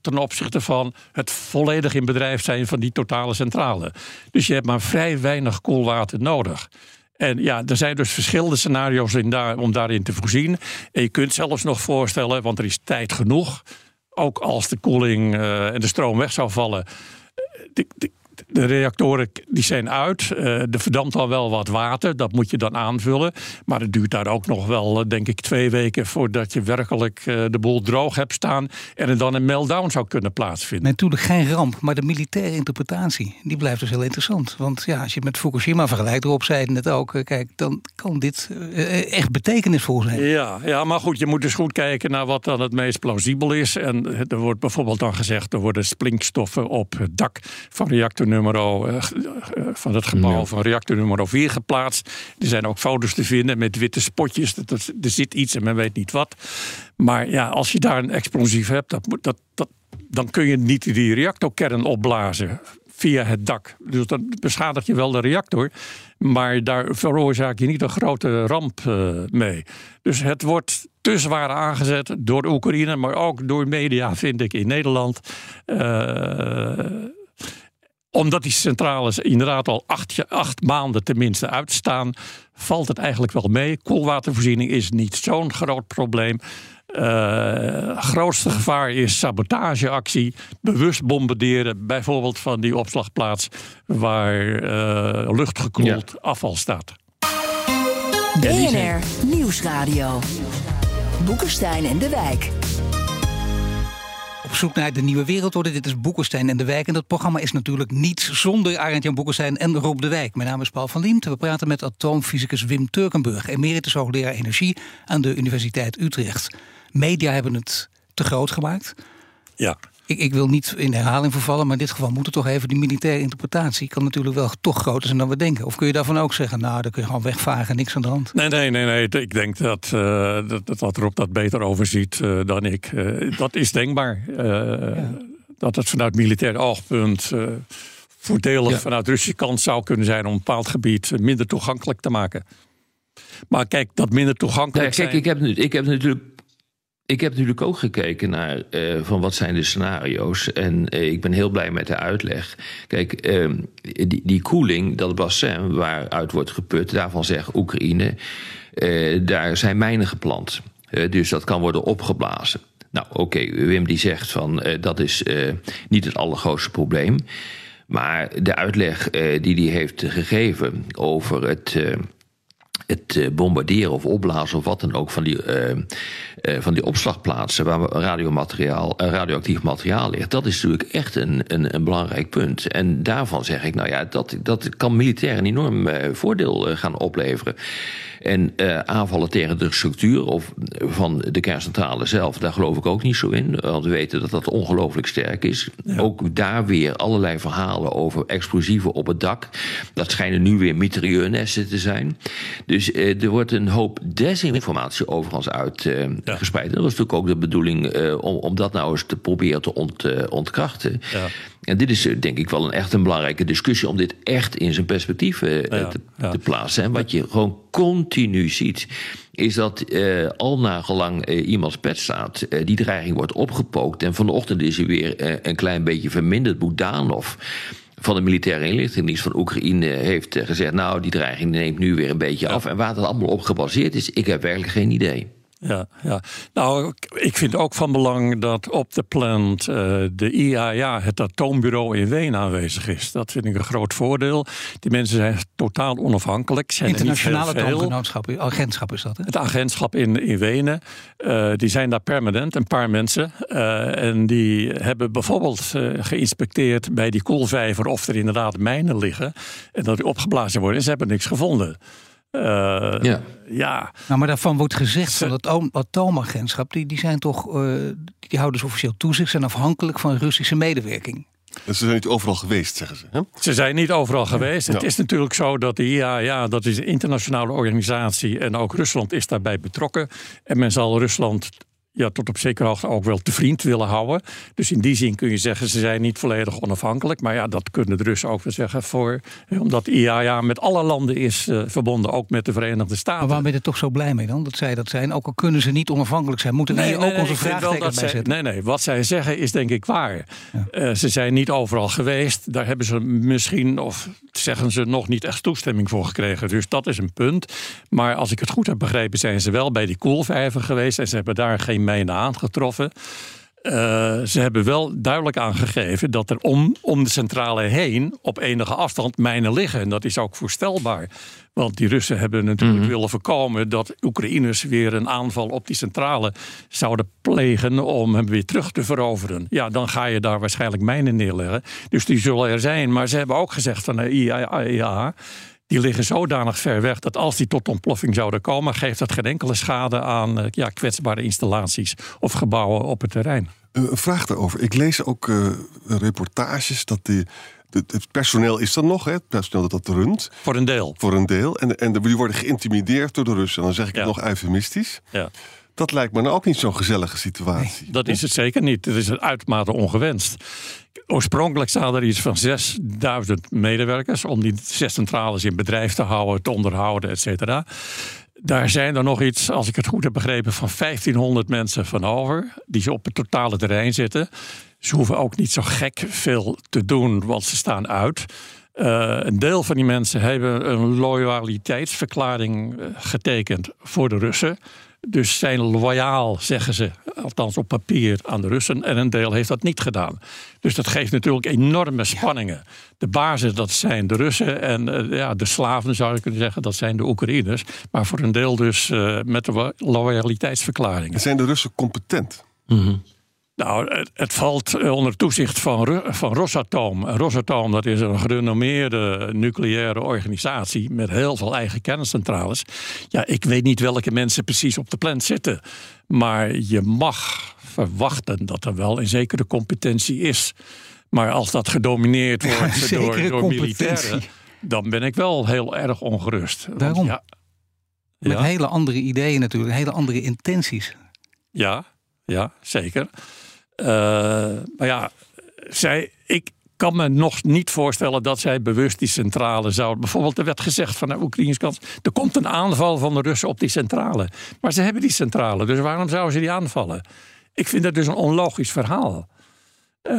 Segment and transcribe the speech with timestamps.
[0.00, 3.92] ten opzichte van het volledig in bedrijf zijn van die totale centrale.
[4.30, 6.70] Dus je hebt maar vrij weinig koolwater nodig.
[7.16, 10.58] En ja, er zijn dus verschillende scenario's in daar, om daarin te voorzien.
[10.92, 13.62] En je kunt zelfs nog voorstellen, want er is tijd genoeg,
[14.10, 16.84] ook als de koeling uh, en de stroom weg zou vallen.
[17.72, 18.10] De,
[18.46, 20.30] de reactoren die zijn uit.
[20.30, 22.16] Uh, er verdampt al wel wat water.
[22.16, 23.32] Dat moet je dan aanvullen.
[23.64, 27.22] Maar het duurt daar ook nog wel, eh, denk ik, twee weken voordat je werkelijk
[27.26, 28.68] uh, de boel droog hebt staan.
[28.94, 30.88] En er dan een meltdown zou kunnen plaatsvinden.
[30.88, 34.54] Natuurlijk geen ramp, maar de militaire interpretatie die blijft dus heel interessant.
[34.58, 37.20] Want ja, als je met Fukushima vergelijkt, erop zei het ook.
[37.24, 38.50] Kijk, dan kan dit
[39.10, 40.22] echt betekenisvol zijn.
[40.22, 43.52] Ja, ja, maar goed, je moet dus goed kijken naar wat dan het meest plausibel
[43.52, 43.76] is.
[43.76, 48.54] En er wordt bijvoorbeeld dan gezegd, er worden splinkstoffen op het dak van reactor nummer,
[48.54, 49.02] uh,
[49.72, 50.44] van het gebouw ja.
[50.44, 52.10] van reactor nummer 4 geplaatst.
[52.38, 54.54] Er zijn ook foto's te vinden met witte spotjes.
[54.54, 56.34] Dat, dat, er zit iets en men weet niet wat.
[56.96, 59.68] Maar ja, als je daar een explosief hebt, dat, dat, dat,
[60.08, 62.60] dan kun je niet die reactorkern opblazen
[62.96, 63.76] via het dak.
[63.78, 65.70] Dus dan beschadig je wel de reactor,
[66.18, 69.62] maar daar veroorzaak je niet een grote ramp uh, mee.
[70.02, 74.66] Dus het wordt te zwaar aangezet door Oekraïne, maar ook door media, vind ik, in
[74.66, 75.20] Nederland.
[75.66, 76.78] Uh,
[78.14, 82.12] omdat die centrales inderdaad al acht, acht, maanden tenminste uitstaan,
[82.54, 83.78] valt het eigenlijk wel mee.
[83.82, 86.38] Koelwatervoorziening is niet zo'n groot probleem.
[86.86, 93.48] Uh, grootste gevaar is sabotageactie, bewust bombarderen, bijvoorbeeld van die opslagplaats
[93.86, 96.18] waar uh, luchtgekoeld ja.
[96.20, 96.92] afval staat.
[98.40, 100.20] BNR Nieuwsradio.
[101.24, 102.50] Boekenstein en de Wijk
[104.54, 105.72] op zoek naar de nieuwe wereldorde.
[105.72, 106.86] Dit is Boekenstein en de Wijk.
[106.86, 110.34] En dat programma is natuurlijk niet zonder Arend-Jan Boekenstein en Rob de Wijk.
[110.34, 111.24] Mijn naam is Paul van Liemt.
[111.24, 116.56] We praten met atoomfysicus Wim Turkenburg, emeritus hoogleraar energie aan de Universiteit Utrecht.
[116.90, 118.94] Media hebben het te groot gemaakt.
[119.56, 119.78] Ja.
[120.06, 122.68] Ik, ik, wil niet in herhaling vervallen, maar in dit geval moet het toch even
[122.68, 125.64] die militaire interpretatie kan natuurlijk wel toch groter zijn dan we denken.
[125.64, 128.08] Of kun je daarvan ook zeggen, nou, dan kun je gewoon wegvaren, niks aan de
[128.08, 128.34] hand.
[128.34, 129.22] Nee, nee, nee, nee.
[129.22, 132.92] Ik denk dat, uh, dat, dat Rob dat beter overziet uh, dan ik.
[132.92, 134.22] Uh, dat is denkbaar.
[134.36, 135.10] Ja.
[135.58, 137.32] Dat het vanuit militair oogpunt
[138.18, 138.78] voordelig ja.
[138.78, 142.44] vanuit Russische kant zou kunnen zijn om een bepaald gebied minder toegankelijk te maken.
[143.48, 144.94] Maar kijk, dat minder toegankelijk.
[144.94, 146.33] Ja, kijk, ik heb, ik heb natuurlijk
[147.06, 150.52] ik heb natuurlijk ook gekeken naar uh, van wat zijn de scenario's.
[150.52, 152.58] En uh, ik ben heel blij met de uitleg.
[152.86, 153.50] Kijk, uh,
[153.82, 158.14] die, die koeling, dat bassin waaruit wordt geput, daarvan zegt Oekraïne,
[159.22, 160.60] daar zijn mijnen geplant.
[161.10, 162.60] dus dat kan worden opgeblazen.
[162.90, 165.22] Nou, oké, Wim die zegt van dat is
[165.88, 167.16] niet het allergrootste probleem.
[167.86, 171.76] Maar de uitleg die hij heeft gegeven over het
[172.86, 176.84] het eh, bombarderen of opblazen of wat dan ook van die, uh, uh, van die
[176.84, 182.68] opslagplaatsen waar radiomateriaal, radioactief materiaal ligt, dat is natuurlijk echt een, een, een, belangrijk punt.
[182.68, 187.56] En daarvan zeg ik, nou ja, dat, dat kan militair een enorm voordeel gaan opleveren.
[188.24, 193.02] En uh, aanvallen tegen de structuur of van de kerncentrale zelf, daar geloof ik ook
[193.02, 193.56] niet zo in.
[193.60, 195.68] Want we weten dat dat ongelooflijk sterk is.
[195.84, 195.98] Ja.
[195.98, 199.48] Ook daar weer allerlei verhalen over explosieven op het dak.
[199.94, 202.18] Dat schijnen nu weer mitrailleurnesten te zijn.
[202.66, 206.66] Dus uh, er wordt een hoop desinformatie overigens uitgespreid.
[206.66, 206.74] Uh, ja.
[206.74, 210.28] dat was natuurlijk ook de bedoeling om, om dat nou eens te proberen te ont,
[210.28, 211.00] ontkrachten.
[211.12, 211.26] Ja.
[211.64, 214.74] En dit is denk ik wel een echt een belangrijke discussie om dit echt in
[214.74, 216.84] zijn perspectief ja, te, te, plaatsen.
[216.84, 218.86] En wat je gewoon continu ziet,
[219.30, 224.02] is dat uh, al nagelang uh, iemands pet staat, die dreiging wordt opgepookt.
[224.02, 226.58] En vanochtend is hij weer een klein beetje verminderd.
[226.58, 227.34] Boedanov
[228.00, 232.18] van de militaire inlichtingendienst van Oekraïne heeft gezegd: Nou, die dreiging neemt nu weer een
[232.18, 232.66] beetje af.
[232.66, 235.26] En waar dat allemaal op gebaseerd is, ik heb werkelijk geen idee
[235.68, 236.20] ja, ja.
[236.52, 239.74] Nou, ik vind ook van belang dat op de plant uh,
[240.12, 243.12] de IAEA, het atoombureau in Wenen, aanwezig is.
[243.12, 244.46] Dat vind ik een groot voordeel.
[244.78, 246.72] Die mensen zijn totaal onafhankelijk.
[246.72, 249.22] Zijn Internationale atoomgenootschap, agentschap is dat, hè?
[249.24, 250.80] Het agentschap in, in Wenen.
[251.18, 253.32] Uh, die zijn daar permanent, een paar mensen.
[253.48, 259.32] Uh, en die hebben bijvoorbeeld geïnspecteerd bij die koelvijver of er inderdaad mijnen liggen.
[259.72, 260.78] En dat die opgeblazen worden.
[260.78, 261.76] En ze hebben niks gevonden.
[262.34, 262.40] Uh,
[263.02, 263.20] ja.
[263.48, 263.92] ja.
[264.06, 267.74] Nou, maar daarvan wordt gezegd van het atoomagentschap, die, die zijn toch, uh,
[268.18, 271.26] die houden dus officieel toezicht, zijn afhankelijk van Russische medewerking.
[271.64, 273.06] Dus ze zijn niet overal geweest, zeggen ze.
[273.10, 273.20] Hè?
[273.40, 274.66] Ze zijn niet overal geweest.
[274.66, 274.86] Het Ja.
[274.86, 278.38] is natuurlijk zo dat de IAA, dat is een internationale organisatie.
[278.38, 280.08] En ook Rusland is daarbij betrokken.
[280.44, 281.48] En men zal Rusland
[281.96, 284.20] ja, tot op zekere hoogte ook wel te vriend willen houden.
[284.54, 287.20] Dus in die zin kun je zeggen, ze zijn niet volledig onafhankelijk.
[287.20, 288.82] Maar ja, dat kunnen de Russen ook wel zeggen.
[288.82, 289.20] Voor,
[289.58, 293.18] omdat de IAA met alle landen is eh, verbonden, ook met de Verenigde Staten.
[293.18, 294.44] Maar waarom ben je er toch zo blij mee dan?
[294.44, 295.12] Dat zij dat zijn.
[295.12, 296.54] Ook al kunnen ze niet onafhankelijk zijn.
[296.54, 298.32] Moeten we hier ook onze vraagtekens bij zij- zetten?
[298.32, 300.24] Nee, nee, wat zij zeggen is denk ik waar.
[300.70, 302.52] Eh, ze zijn niet overal geweest.
[302.52, 306.48] Daar hebben ze misschien, of zeggen ze, nog niet echt toestemming voor gekregen.
[306.48, 307.52] Dus dat is een punt.
[307.88, 310.98] Maar als ik het goed heb begrepen, zijn ze wel bij die koelvijver geweest.
[310.98, 312.92] En ze hebben daar geen mijnen aangetroffen.
[313.64, 318.74] Eh, ze hebben wel duidelijk aangegeven dat er om, om de centrale heen op enige
[318.74, 319.80] afstand mijnen liggen.
[319.80, 321.08] En dat is ook voorstelbaar.
[321.52, 326.32] Want die Russen hebben natuurlijk willen voorkomen dat Oekraïners weer een aanval op die centrale
[326.68, 329.46] zouden plegen om hem weer terug te veroveren.
[329.48, 331.62] Ja, dan ga je daar waarschijnlijk mijnen neerleggen.
[331.88, 332.92] Dus die zullen er zijn.
[332.92, 335.14] Maar ze hebben ook gezegd van de IAEA.
[335.66, 339.24] Die liggen zodanig ver weg dat als die tot ontploffing zouden komen, geeft dat geen
[339.24, 343.48] enkele schade aan eh, ja, kwetsbare installaties of gebouwen op het terrein.
[343.72, 344.60] Eh, Een vraag daarover.
[344.60, 345.46] Ik lees ook eh,
[345.86, 347.26] reportages dat die,
[347.70, 349.12] het, het personeel is er nog, hè?
[349.12, 350.94] het personeel dat dat runt, Voor een deel.
[350.98, 351.56] voor een deel.
[351.58, 353.58] En, en die worden geïntimideerd door de Russen.
[353.62, 354.06] En dan zeg ik Ja.
[354.06, 355.00] het nog eufemistisch.
[355.10, 355.30] Ja.
[355.74, 357.90] Dat lijkt me nou ook niet zo'n gezellige situatie.
[357.90, 358.84] Dat is het zeker niet.
[358.84, 360.44] Het is uitermate ongewenst.
[361.06, 366.42] Oorspronkelijk staan er iets van 6000 medewerkers om die zes centrales in bedrijf te houden,
[366.42, 367.66] te onderhouden, et cetera.
[368.34, 372.04] Daar zijn er nog iets, als ik het goed heb begrepen, van 1500 mensen van
[372.04, 372.54] over.
[372.66, 374.28] Die op het totale terrein zitten.
[374.78, 378.24] Ze hoeven ook niet zo gek veel te doen, want ze staan uit.
[378.72, 384.58] Eh, een deel van die mensen hebben een loyaliteitsverklaring eh, getekend voor de Russen.
[385.08, 386.90] Dus zijn loyaal, zeggen ze,
[387.22, 388.82] althans op papier, aan de Russen.
[388.82, 390.18] En een deel heeft dat niet gedaan.
[390.60, 392.64] Dus dat geeft natuurlijk enorme spanningen.
[392.98, 394.62] De basis, dat zijn de Russen.
[394.62, 397.64] En eh, ja, de slaven, zou je kunnen zeggen, dat zijn de Oekraïners.
[397.90, 401.20] Maar voor een deel dus eh, met de loyaliteitsverklaringen.
[401.20, 402.44] Zijn de Russen competent?
[403.56, 407.06] Nou, het, het valt eh, onder toezicht van, van Rosatom.
[407.08, 412.62] Rosatom dat is een gerenommeerde nucleaire organisatie met heel veel eigen kerncentrales.
[413.08, 415.60] Ja, ik weet niet welke mensen precies op de plant zitten.
[416.06, 420.52] Maar je mag verwachten dat er wel een zekere competentie is.
[421.08, 424.22] Maar als dat gedomineerd wordt door, door militairen,
[424.60, 426.66] dan ben ik wel heel erg ongerust.
[426.66, 427.06] Want Waarom?
[427.06, 427.22] Ja,
[428.18, 428.42] Met Ja.
[428.42, 429.74] hele andere ideeën natuurlijk.
[429.74, 430.96] Hele andere intenties.
[431.50, 431.84] Ja,
[432.24, 433.08] ja zeker.
[433.74, 433.86] Eh,
[434.76, 435.10] maar ja,
[435.68, 440.00] zij, ik kan me nog niet voorstellen dat zij bewust die centrale zouden.
[440.00, 443.48] Bijvoorbeeld, er werd gezegd van de Oekraïnse kant: er komt een aanval van de Russen
[443.48, 444.28] op die centrale.
[444.60, 447.06] Maar ze hebben die centrale, dus waarom zouden ze die aanvallen?
[447.54, 449.28] Ik vind dat dus een onlogisch verhaal.
[450.04, 450.16] Eh,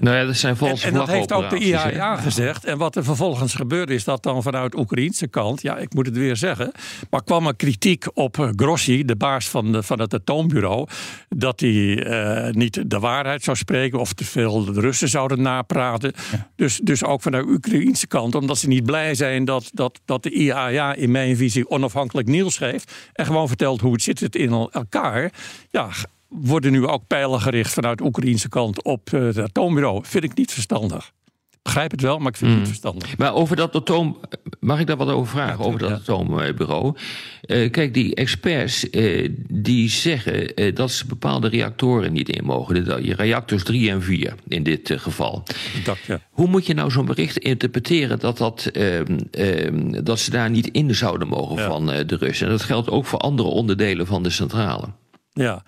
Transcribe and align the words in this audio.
Nou 0.00 0.16
ja, 0.16 0.24
dat 0.24 0.36
zijn 0.36 0.52
en, 0.52 0.58
valse 0.58 0.86
en 0.86 0.92
dat 0.92 1.08
heeft 1.08 1.32
ook 1.32 1.50
de? 1.50 1.58
IAEA 1.58 2.16
gezegd. 2.16 2.64
En 2.64 2.78
wat 2.78 2.96
er 2.96 3.04
vervolgens 3.04 3.54
gebeurde 3.54 3.94
is 3.94 4.04
dat 4.04 4.22
dan 4.22 4.42
vanuit 4.42 4.74
Oekraïnse 4.74 5.28
kant... 5.28 5.62
ja, 5.62 5.76
ik 5.76 5.94
moet 5.94 6.06
het 6.06 6.16
weer 6.16 6.36
zeggen... 6.36 6.72
maar 7.10 7.24
kwam 7.24 7.46
er 7.46 7.56
kritiek 7.56 8.04
op 8.14 8.38
eh, 8.38 8.48
Grossi, 8.56 9.04
de 9.04 9.16
baas 9.16 9.48
van, 9.48 9.72
de, 9.72 9.82
van 9.82 10.00
het 10.00 10.14
atoombureau... 10.14 10.88
dat 11.28 11.60
hij 11.60 12.04
eh, 12.04 12.52
niet 12.52 12.90
de 12.90 12.98
waarheid 12.98 13.42
zou 13.42 13.56
spreken... 13.56 13.98
of 13.98 14.12
te 14.12 14.24
veel 14.24 14.64
de 14.64 14.80
Russen 14.80 15.08
zouden 15.08 15.42
napraten. 15.42 16.12
Dus, 16.56 16.80
dus 16.82 17.04
ook 17.04 17.22
vanuit 17.22 17.46
de 17.46 17.52
Oekraïnse 17.52 18.06
kant... 18.06 18.34
omdat 18.34 18.58
ze 18.58 18.68
niet 18.68 18.84
blij 18.84 19.14
zijn 19.14 19.44
dat, 19.44 19.70
dat, 19.72 20.00
dat 20.04 20.22
de 20.22 20.30
IAEA 20.30 20.94
in 20.94 21.10
mijn 21.10 21.36
visie 21.36 21.70
onafhankelijk 21.70 22.28
nieuws 22.28 22.56
geeft... 22.56 22.92
en 23.12 23.26
gewoon 23.26 23.48
vertelt 23.48 23.80
hoe 23.80 23.92
het 23.92 24.02
zit 24.02 24.20
het 24.20 24.36
in 24.36 24.50
elkaar... 24.52 25.32
ja, 25.70 25.88
worden 26.28 26.72
nu 26.72 26.86
ook 26.86 27.06
pijlen 27.06 27.40
gericht 27.40 27.72
vanuit 27.72 27.98
de 27.98 28.04
Oekraïnse 28.04 28.48
kant 28.48 28.82
op 28.82 29.12
eh, 29.12 29.20
het 29.20 29.38
atoombureau. 29.38 30.00
Vind 30.04 30.24
ik 30.24 30.34
niet 30.34 30.52
verstandig. 30.52 31.12
Ik 31.50 31.72
begrijp 31.72 31.90
het 31.90 32.00
wel, 32.00 32.18
maar 32.18 32.28
ik 32.28 32.36
vind 32.36 32.50
het 32.50 32.58
niet 32.58 32.68
verstandig. 32.68 33.16
Maar 33.18 33.34
over 33.34 33.56
dat 33.56 33.74
atoom, 33.74 34.20
mag 34.60 34.80
ik 34.80 34.86
daar 34.86 34.96
wat 34.96 35.08
over 35.08 35.30
vragen? 35.30 35.64
over 35.64 35.78
dat 35.80 35.88
ja. 35.88 35.94
atoombureau. 35.94 36.96
Eh, 37.40 37.70
kijk, 37.70 37.94
die 37.94 38.14
experts 38.14 38.90
eh, 38.90 39.28
die 39.48 39.88
zeggen 39.88 40.74
dat 40.74 40.90
ze 40.90 41.06
bepaalde 41.06 41.48
reactoren 41.48 42.12
niet 42.12 42.28
in 42.28 42.44
mogen. 42.44 42.84
De 42.84 43.14
reactors 43.14 43.64
3 43.64 43.90
en 43.90 44.02
4 44.02 44.34
in 44.48 44.62
dit 44.62 44.92
geval. 44.96 45.42
Dacht, 45.84 46.04
ja. 46.06 46.20
Hoe 46.30 46.48
moet 46.48 46.66
je 46.66 46.74
nou 46.74 46.90
zo'n 46.90 47.06
bericht 47.06 47.38
interpreteren 47.38 48.18
dat, 48.18 48.38
dat, 48.38 48.66
ehm, 48.66 49.18
ehm, 49.30 50.04
dat 50.04 50.18
ze 50.18 50.30
daar 50.30 50.50
niet 50.50 50.68
in 50.68 50.94
zouden 50.94 51.28
mogen 51.28 51.58
van 51.58 51.86
de 51.86 52.16
Russen? 52.16 52.46
En 52.46 52.52
dat 52.52 52.62
geldt 52.62 52.90
ook 52.90 53.06
voor 53.06 53.18
andere 53.18 53.48
onderdelen 53.48 54.06
van 54.06 54.22
de 54.22 54.30
centrale. 54.30 54.86
Ja, 55.32 55.62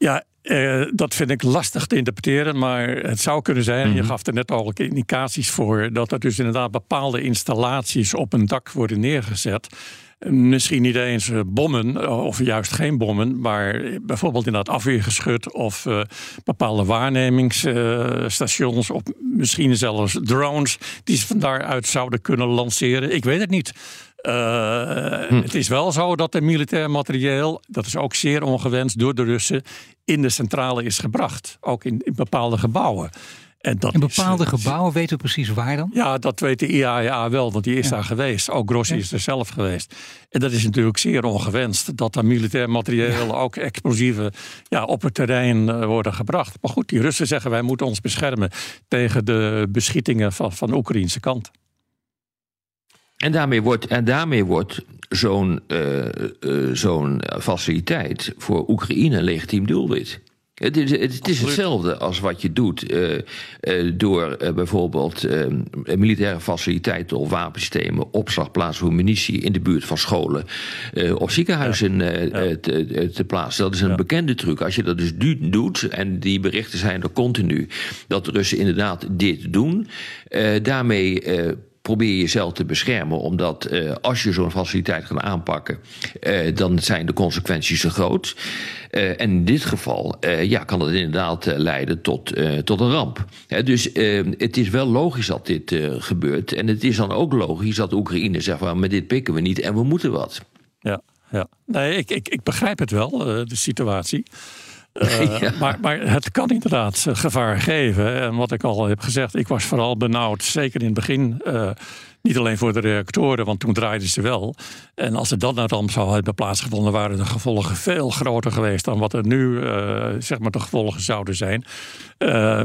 ja 0.00 0.24
eh, 0.42 0.82
dat 0.94 1.14
vind 1.14 1.30
ik 1.30 1.42
lastig 1.42 1.86
te 1.86 1.96
interpreteren, 1.96 2.58
maar 2.58 2.88
het 2.88 3.20
zou 3.20 3.42
kunnen 3.42 3.64
zijn. 3.64 3.94
Je 3.94 4.04
gaf 4.04 4.26
er 4.26 4.32
net 4.32 4.50
al 4.50 4.66
ook 4.66 4.78
indicaties 4.78 5.50
voor 5.50 5.92
dat 5.92 6.12
er 6.12 6.18
dus 6.18 6.38
inderdaad 6.38 6.70
bepaalde 6.70 7.22
installaties 7.22 8.14
op 8.14 8.32
een 8.32 8.46
dak 8.46 8.72
worden 8.72 9.00
neergezet. 9.00 9.66
Misschien 10.18 10.82
niet 10.82 10.96
eens 10.96 11.30
eh, 11.30 11.40
bommen, 11.46 12.02
eh, 12.02 12.24
of 12.24 12.44
juist 12.44 12.72
geen 12.72 12.98
bommen, 12.98 13.40
maar 13.40 13.82
bijvoorbeeld 14.02 14.46
inderdaad 14.46 14.74
afweergeschut 14.74 15.52
of 15.52 15.86
bepaalde 16.44 16.84
waarnemingsstations, 16.84 18.90
of 18.90 19.02
misschien 19.18 19.76
zelfs 19.76 20.18
drones 20.22 20.78
die 21.04 21.16
ze 21.16 21.26
van 21.26 21.38
daaruit 21.38 21.86
zouden 21.86 22.20
kunnen 22.20 22.46
lanceren. 22.46 23.14
Ik 23.14 23.24
weet 23.24 23.40
het 23.40 23.50
niet. 23.50 23.72
Eh, 24.22 25.40
Het 25.42 25.54
is 25.54 25.68
wel 25.68 25.92
zo 25.92 26.16
dat 26.16 26.34
er 26.34 26.42
militair 26.42 26.90
materieel, 26.90 27.62
dat 27.68 27.86
is 27.86 27.96
ook 27.96 28.14
zeer 28.14 28.42
ongewenst 28.42 28.98
door 28.98 29.14
de 29.14 29.24
Russen, 29.24 29.62
in 30.04 30.22
de 30.22 30.28
centrale 30.28 30.82
is 30.84 30.98
gebracht. 30.98 31.56
Ook 31.60 31.84
in, 31.84 32.00
in 32.04 32.14
bepaalde 32.14 32.58
gebouwen. 32.58 33.10
En 33.60 33.78
dat 33.78 33.94
In 33.94 34.00
bepaalde 34.00 34.44
eh, 34.44 34.48
gebouwen 34.50 34.92
weten 34.92 35.16
we 35.16 35.22
precies 35.22 35.48
waar 35.48 35.76
dan? 35.76 35.90
ja, 35.92 36.18
dat 36.18 36.40
weet 36.40 36.58
de 36.58 36.66
IAEA 36.66 37.30
wel, 37.30 37.52
want 37.52 37.64
die 37.64 37.76
is 37.76 37.88
daar 37.88 38.04
geweest. 38.04 38.50
Ook 38.50 38.70
Grossi 38.70 38.94
is 38.96 39.12
er 39.12 39.20
zelf 39.20 39.48
geweest. 39.48 39.94
En 40.30 40.40
dat 40.40 40.52
is 40.52 40.64
natuurlijk 40.64 40.98
zeer 40.98 41.24
ongewenst 41.24 41.96
dat 41.96 42.16
er 42.16 42.24
militair 42.24 42.70
materieel, 42.70 43.36
ook 43.38 43.56
explosieven, 43.56 44.32
ja, 44.68 44.84
op 44.84 45.02
het 45.02 45.14
terrein 45.14 45.68
eh, 45.68 45.84
worden 45.84 46.14
gebracht. 46.14 46.56
Maar 46.60 46.70
goed, 46.70 46.88
die 46.88 47.00
Russen 47.00 47.26
zeggen 47.26 47.50
wij 47.50 47.62
moeten 47.62 47.86
ons 47.86 48.00
beschermen 48.00 48.50
tegen 48.88 49.24
de 49.24 49.66
beschietingen 49.68 50.32
van, 50.32 50.52
van 50.52 50.68
de 50.68 50.76
Oekraïnse 50.76 51.20
kant. 51.20 51.50
En 53.20 53.32
daarmee 53.32 53.62
wordt, 53.62 53.86
en 53.86 54.04
daarmee 54.04 54.44
wordt 54.44 54.84
zo'n 55.08 55.60
eh, 55.66 56.06
eh, 56.06 56.12
zo'n 56.72 57.22
faciliteit 57.40 58.34
voor 58.36 58.68
Oekraïne 58.68 59.16
een 59.16 59.24
legitiem 59.24 59.66
doelwit. 59.66 60.20
Het 60.54 60.76
is, 60.76 60.90
het 60.90 61.28
is 61.28 61.40
hetzelfde 61.40 61.98
als 61.98 62.20
wat 62.20 62.42
je 62.42 62.52
doet 62.52 62.92
uh, 62.92 63.12
uh, 63.12 63.92
door 63.94 64.36
uh, 64.42 64.52
bijvoorbeeld 64.52 65.26
militaire 65.84 66.40
faciliteiten 66.40 67.18
of 67.18 67.30
wapensystemen, 67.30 68.12
opslagplaatsen 68.12 68.84
voor 68.84 68.94
munitie 68.94 69.40
in 69.40 69.52
de 69.52 69.60
buurt 69.60 69.84
van 69.84 69.98
scholen 69.98 70.44
of 71.14 71.30
ziekenhuizen 71.30 71.98
ja. 71.98 72.10
Ja. 72.10 72.56
Te, 72.60 73.10
te, 73.14 73.24
plaatsen. 73.24 73.64
Dat 73.64 73.74
is 73.74 73.80
een 73.80 73.88
ja. 73.88 73.94
bekende 73.94 74.34
truc. 74.34 74.60
Als 74.60 74.76
je 74.76 74.82
dat 74.82 74.98
dus 74.98 75.12
doet, 75.38 75.88
en 75.88 76.18
die 76.18 76.40
berichten 76.40 76.78
zijn 76.78 77.02
er 77.02 77.12
continu, 77.12 77.68
dat 78.08 78.24
de 78.24 78.30
Russen 78.30 78.58
inderdaad 78.58 79.06
dit 79.10 79.52
doen, 79.52 79.88
daarmee 80.62 81.22
probeer 81.82 82.18
jezelf 82.18 82.52
te 82.52 82.64
beschermen. 82.64 83.18
Omdat 83.18 83.72
uh, 83.72 83.92
als 84.00 84.22
je 84.22 84.32
zo'n 84.32 84.50
faciliteit 84.50 85.04
gaat 85.04 85.20
aanpakken, 85.20 85.78
uh, 86.20 86.54
dan 86.54 86.78
zijn 86.78 87.06
de 87.06 87.12
consequenties 87.12 87.80
te 87.80 87.90
groot. 87.90 88.36
Uh, 88.90 89.08
en 89.08 89.30
in 89.30 89.44
dit 89.44 89.64
geval 89.64 90.16
ja, 90.42 90.64
kan 90.64 90.80
het 90.80 90.94
inderdaad 90.94 91.44
leiden 91.56 92.02
tot, 92.02 92.32
tot 92.64 92.80
een 92.80 92.90
ramp. 92.90 93.24
dus 93.64 93.84
het 94.38 94.56
is 94.56 94.68
wel 94.68 94.86
logisch 94.86 95.26
dat 95.26 95.46
dit 95.46 95.76
gebeurt. 95.98 96.52
En 96.52 96.66
het 96.66 96.84
is 96.84 96.96
dan 96.96 97.12
ook 97.12 97.32
logisch 97.32 97.76
dat 97.76 97.92
Oekraïne 97.92 98.40
zegt: 98.40 98.58
van, 98.58 98.78
maar 98.78 98.88
dit 98.88 99.06
pikken 99.06 99.34
we 99.34 99.40
niet 99.40 99.60
en 99.60 99.74
we 99.74 99.82
moeten 99.82 100.12
wat. 100.12 100.40
Ja, 100.80 101.00
ja. 101.30 101.46
Nee, 101.66 101.96
ik, 101.96 102.10
ik, 102.10 102.28
ik 102.28 102.42
begrijp 102.42 102.78
het 102.78 102.90
wel, 102.90 103.10
de 103.18 103.46
situatie. 103.56 104.22
Uh, 105.02 105.60
maar, 105.60 105.78
maar, 105.80 106.00
het 106.00 106.30
kan 106.30 106.48
inderdaad 106.48 107.06
gevaar 107.12 107.60
geven. 107.60 108.20
En 108.20 108.36
wat 108.36 108.52
ik 108.52 108.64
al 108.64 108.86
heb 108.86 109.00
gezegd, 109.00 109.36
ik 109.36 109.48
was 109.48 109.64
vooral 109.64 109.96
benauwd, 109.96 110.44
zeker 110.44 110.80
in 110.80 110.86
het 110.86 110.94
begin. 110.94 111.40
Uh, 111.44 111.70
niet 112.22 112.38
alleen 112.38 112.58
voor 112.58 112.72
de 112.72 112.80
reactoren, 112.80 113.44
want 113.44 113.60
toen 113.60 113.72
draaiden 113.72 114.08
ze 114.08 114.20
wel. 114.20 114.54
En 114.94 115.14
als 115.14 115.30
er 115.30 115.38
dan 115.38 115.58
een 115.58 115.68
ramp 115.68 115.90
zou 115.90 116.14
hebben 116.14 116.34
plaatsgevonden, 116.34 116.92
waren 116.92 117.16
de 117.16 117.24
gevolgen 117.24 117.76
veel 117.76 118.10
groter 118.10 118.52
geweest 118.52 118.84
dan 118.84 118.98
wat 118.98 119.12
er 119.12 119.26
nu 119.26 119.48
uh, 119.48 120.06
zeg 120.18 120.38
maar 120.38 120.50
de 120.50 120.60
gevolgen 120.60 121.00
zouden 121.00 121.34
zijn. 121.36 121.64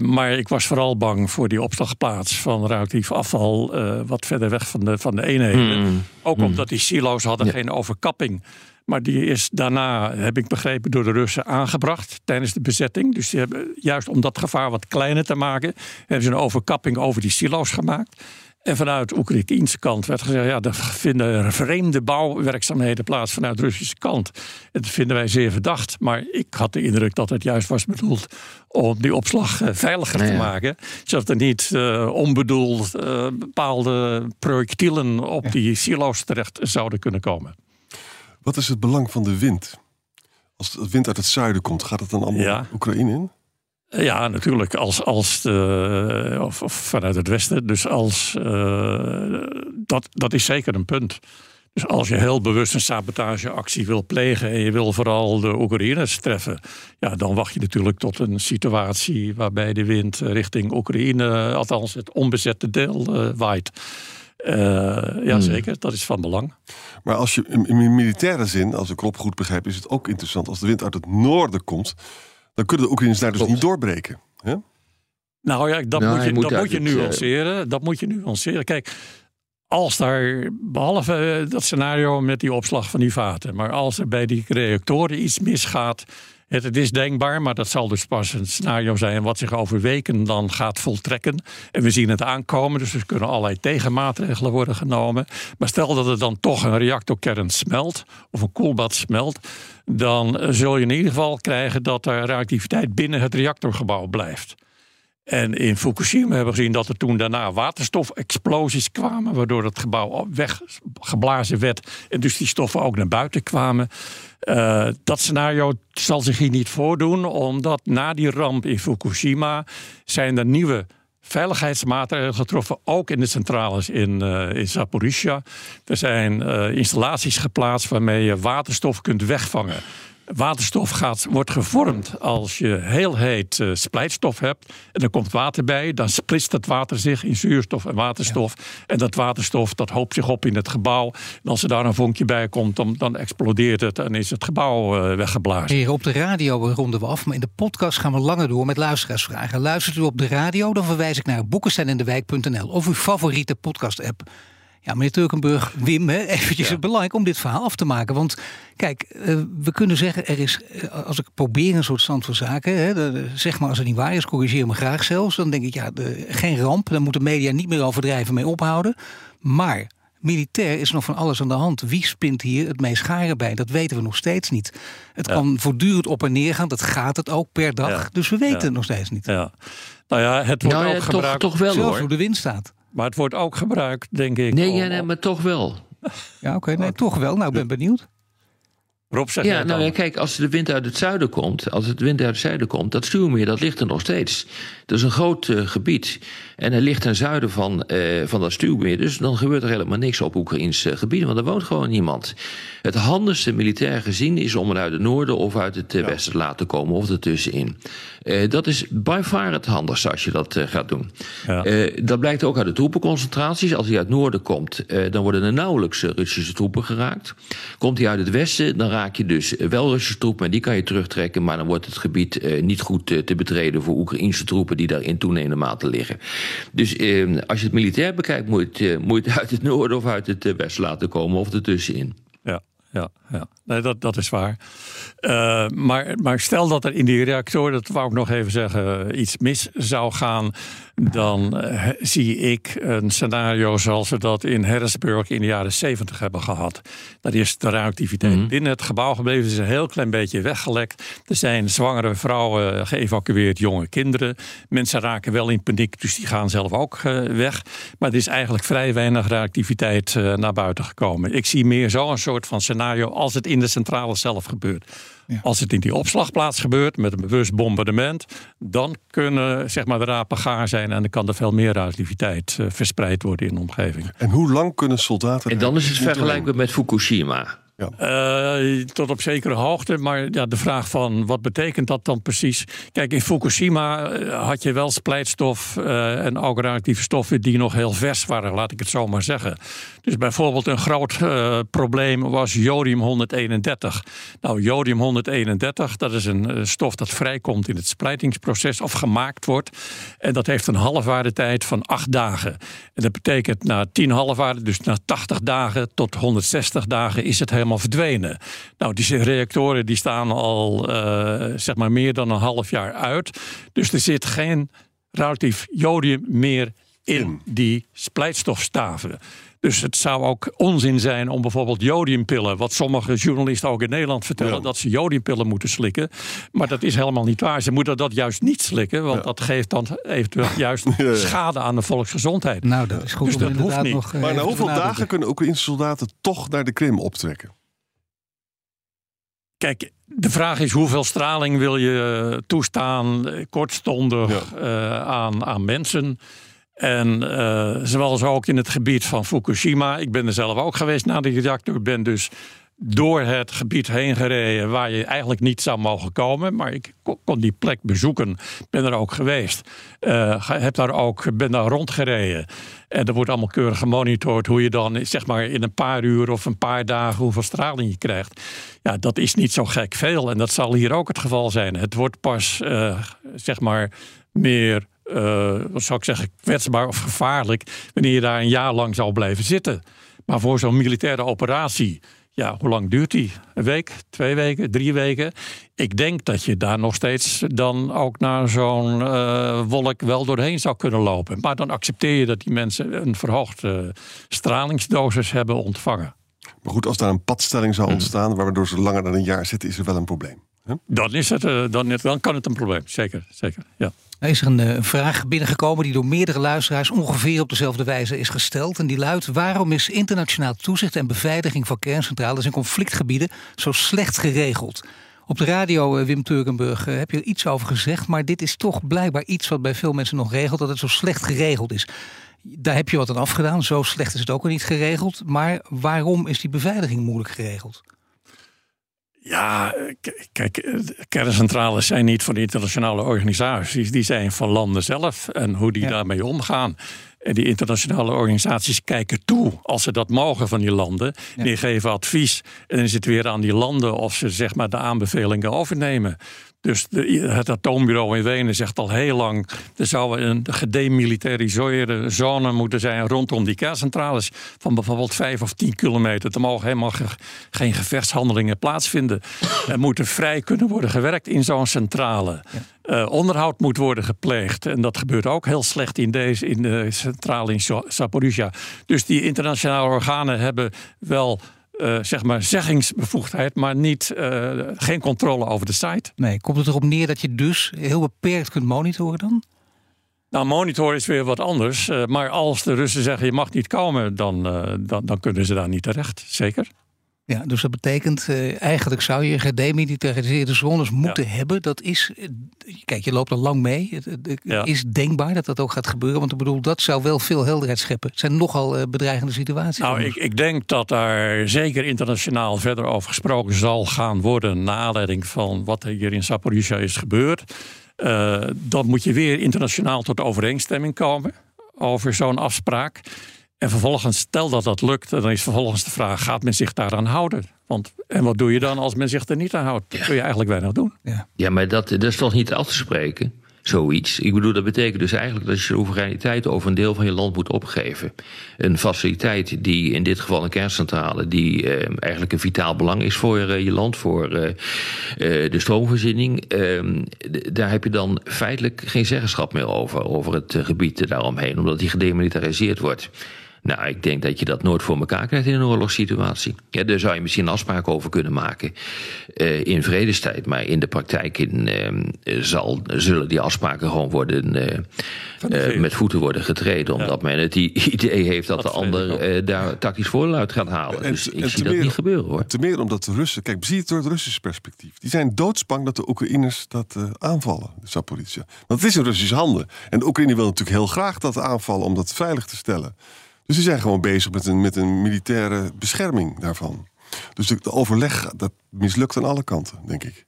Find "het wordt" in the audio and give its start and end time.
180.44-180.78, 183.06-183.34, 371.78-372.20